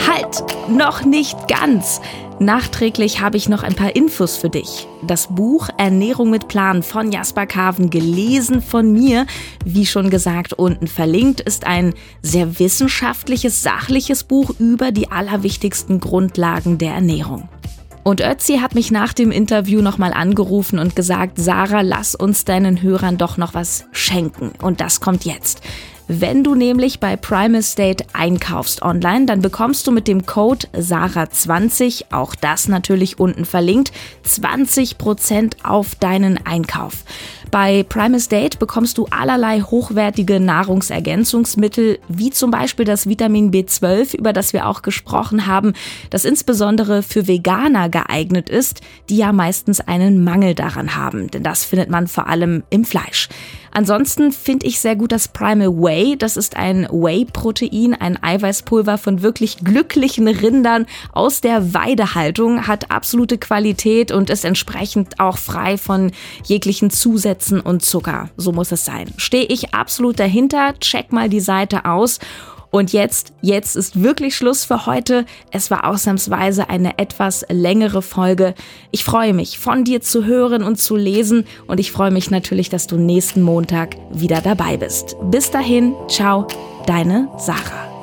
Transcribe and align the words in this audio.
Halt, 0.08 0.43
noch 0.70 1.04
nicht 1.04 1.48
ganz. 1.48 2.02
Nachträglich 2.39 3.19
habe 3.19 3.36
ich 3.36 3.50
noch 3.50 3.63
ein 3.63 3.73
paar 3.73 3.95
Infos 3.95 4.38
für 4.38 4.50
dich. 4.50 4.88
Das 5.02 5.28
Buch 5.28 5.69
Ernährung 5.78 6.30
mit 6.30 6.47
Plan 6.47 6.84
von 6.84 7.12
Jasper 7.12 7.47
Carven, 7.47 7.89
gelesen 7.89 8.62
von 8.62 8.93
mir, 8.93 9.26
wie 9.65 9.88
schon 9.88 10.12
gesagt, 10.12 10.54
unten 10.54 10.86
verlinkt, 10.86 11.41
ist 11.41 11.65
ein 11.65 11.95
sehr 12.21 12.60
wissenschaftliches, 12.60 13.63
sachliches 13.63 14.23
Buch 14.23 14.52
über 14.60 14.91
die 14.91 15.12
allerwichtigsten 15.12 16.00
Grundlagen 16.00 16.78
der 16.78 16.93
Ernährung. 16.93 17.50
Und 18.04 18.21
Ötzi 18.21 18.60
hat 18.60 18.76
mich 18.76 18.91
nach 18.91 19.13
dem 19.13 19.32
Interview 19.32 19.82
nochmal 19.82 20.13
angerufen 20.13 20.78
und 20.78 20.95
gesagt, 20.95 21.39
Sarah, 21.39 21.82
lass 21.82 22.13
uns 22.13 22.45
deinen 22.45 22.84
Hörern 22.84 23.17
doch 23.17 23.38
noch 23.38 23.56
was 23.56 23.86
schenken. 23.91 24.52
Und 24.62 24.80
das 24.80 25.02
kommt 25.02 25.26
jetzt. 25.26 25.62
Wenn 26.10 26.41
du 26.41 26.56
nämlich 26.56 27.02
bei 27.02 27.17
Prime 27.17 27.58
Estate 27.58 28.06
einkaufst 28.13 28.82
online, 28.82 29.26
dann 29.26 29.41
bekommst 29.41 29.86
du 29.88 29.91
mit 29.91 30.08
dem 30.08 30.26
Code 30.26 30.65
SARA20, 30.74 32.06
auch 32.12 32.34
das 32.34 32.70
natürlich 32.70 33.20
unten 33.20 33.43
verlinkt, 33.43 33.91
20% 34.26 35.65
auf 35.65 35.96
deinen 35.96 36.39
Einkauf. 36.46 37.04
Bei 37.52 37.84
Primus 37.84 38.30
Date 38.30 38.60
bekommst 38.60 38.98
du 38.98 39.06
allerlei 39.10 39.62
hochwertige 39.62 40.39
Nahrungsergänzungsmittel, 40.39 42.00
wie 42.08 42.30
zum 42.30 42.52
Beispiel 42.52 42.86
das 42.86 43.08
Vitamin 43.08 43.52
B12, 43.52 44.15
über 44.15 44.32
das 44.32 44.54
wir 44.54 44.67
auch 44.67 44.82
gesprochen 44.82 45.46
haben, 45.46 45.74
das 46.10 46.24
insbesondere 46.24 47.04
für 47.04 47.28
Veganer 47.28 47.89
geeignet 47.89 48.50
ist, 48.50 48.82
die 49.10 49.17
ja 49.17 49.34
meistens 49.34 49.82
einen 49.82 50.24
Mangel 50.24 50.56
daran 50.56 50.96
haben, 50.96 51.32
denn 51.32 51.43
das 51.43 51.65
findet 51.65 51.89
man 51.89 52.08
vor 52.08 52.28
allem 52.28 52.63
im 52.70 52.86
Fleisch. 52.86 53.30
Ansonsten 53.78 54.32
finde 54.32 54.66
ich 54.66 54.80
sehr 54.80 54.96
gut 54.96 55.12
das 55.12 55.28
Primal 55.28 55.68
Whey. 55.68 56.18
Das 56.18 56.36
ist 56.36 56.58
ein 56.58 56.88
Whey-Protein, 56.90 57.94
ein 57.94 58.18
Eiweißpulver 58.24 58.98
von 58.98 59.22
wirklich 59.22 59.58
glücklichen 59.58 60.28
Rindern 60.28 60.88
aus 61.12 61.42
der 61.42 61.76
Weidehaltung, 61.76 62.66
hat 62.66 62.90
absolute 62.90 63.38
Qualität 63.38 64.12
und 64.12 64.32
ist 64.32 64.46
entsprechend 64.46 65.20
auch 65.20 65.38
frei 65.38 65.78
von 65.78 66.12
jeglichen 66.44 66.90
Zusätzen 66.90 67.60
und 67.60 67.86
Zucker. 67.86 68.32
So 68.36 68.52
muss 68.52 68.72
es 68.72 68.84
sein. 68.84 69.13
Stehe 69.18 69.46
ich 69.46 69.76
absolut 69.76 70.20
dahinter. 70.20 70.74
Check 70.80 71.12
mal 71.12 71.30
die 71.30 71.40
Seite 71.40 71.86
aus. 71.86 72.18
Und 72.71 72.93
jetzt, 72.93 73.34
jetzt 73.41 73.75
ist 73.75 74.01
wirklich 74.01 74.36
Schluss 74.36 74.65
für 74.65 74.86
heute. 74.86 75.25
Es 75.51 75.71
war 75.71 75.86
ausnahmsweise 75.86 76.69
eine 76.69 76.97
etwas 76.99 77.45
längere 77.49 78.01
Folge. 78.01 78.53
Ich 78.91 79.03
freue 79.03 79.34
mich, 79.34 79.60
von 79.60 79.84
dir 79.84 80.01
zu 80.01 80.25
hören 80.25 80.63
und 80.63 80.77
zu 80.77 80.95
lesen 80.95 81.45
und 81.67 81.80
ich 81.80 81.91
freue 81.91 82.12
mich 82.12 82.30
natürlich, 82.30 82.69
dass 82.69 82.88
du 82.88 82.97
nächsten 82.97 83.41
Montag 83.41 83.95
wieder 84.12 84.41
dabei 84.41 84.77
bist. 84.77 85.15
Bis 85.32 85.49
dahin, 85.51 85.93
ciao, 86.08 86.47
deine 86.86 87.30
Sarah. 87.38 87.96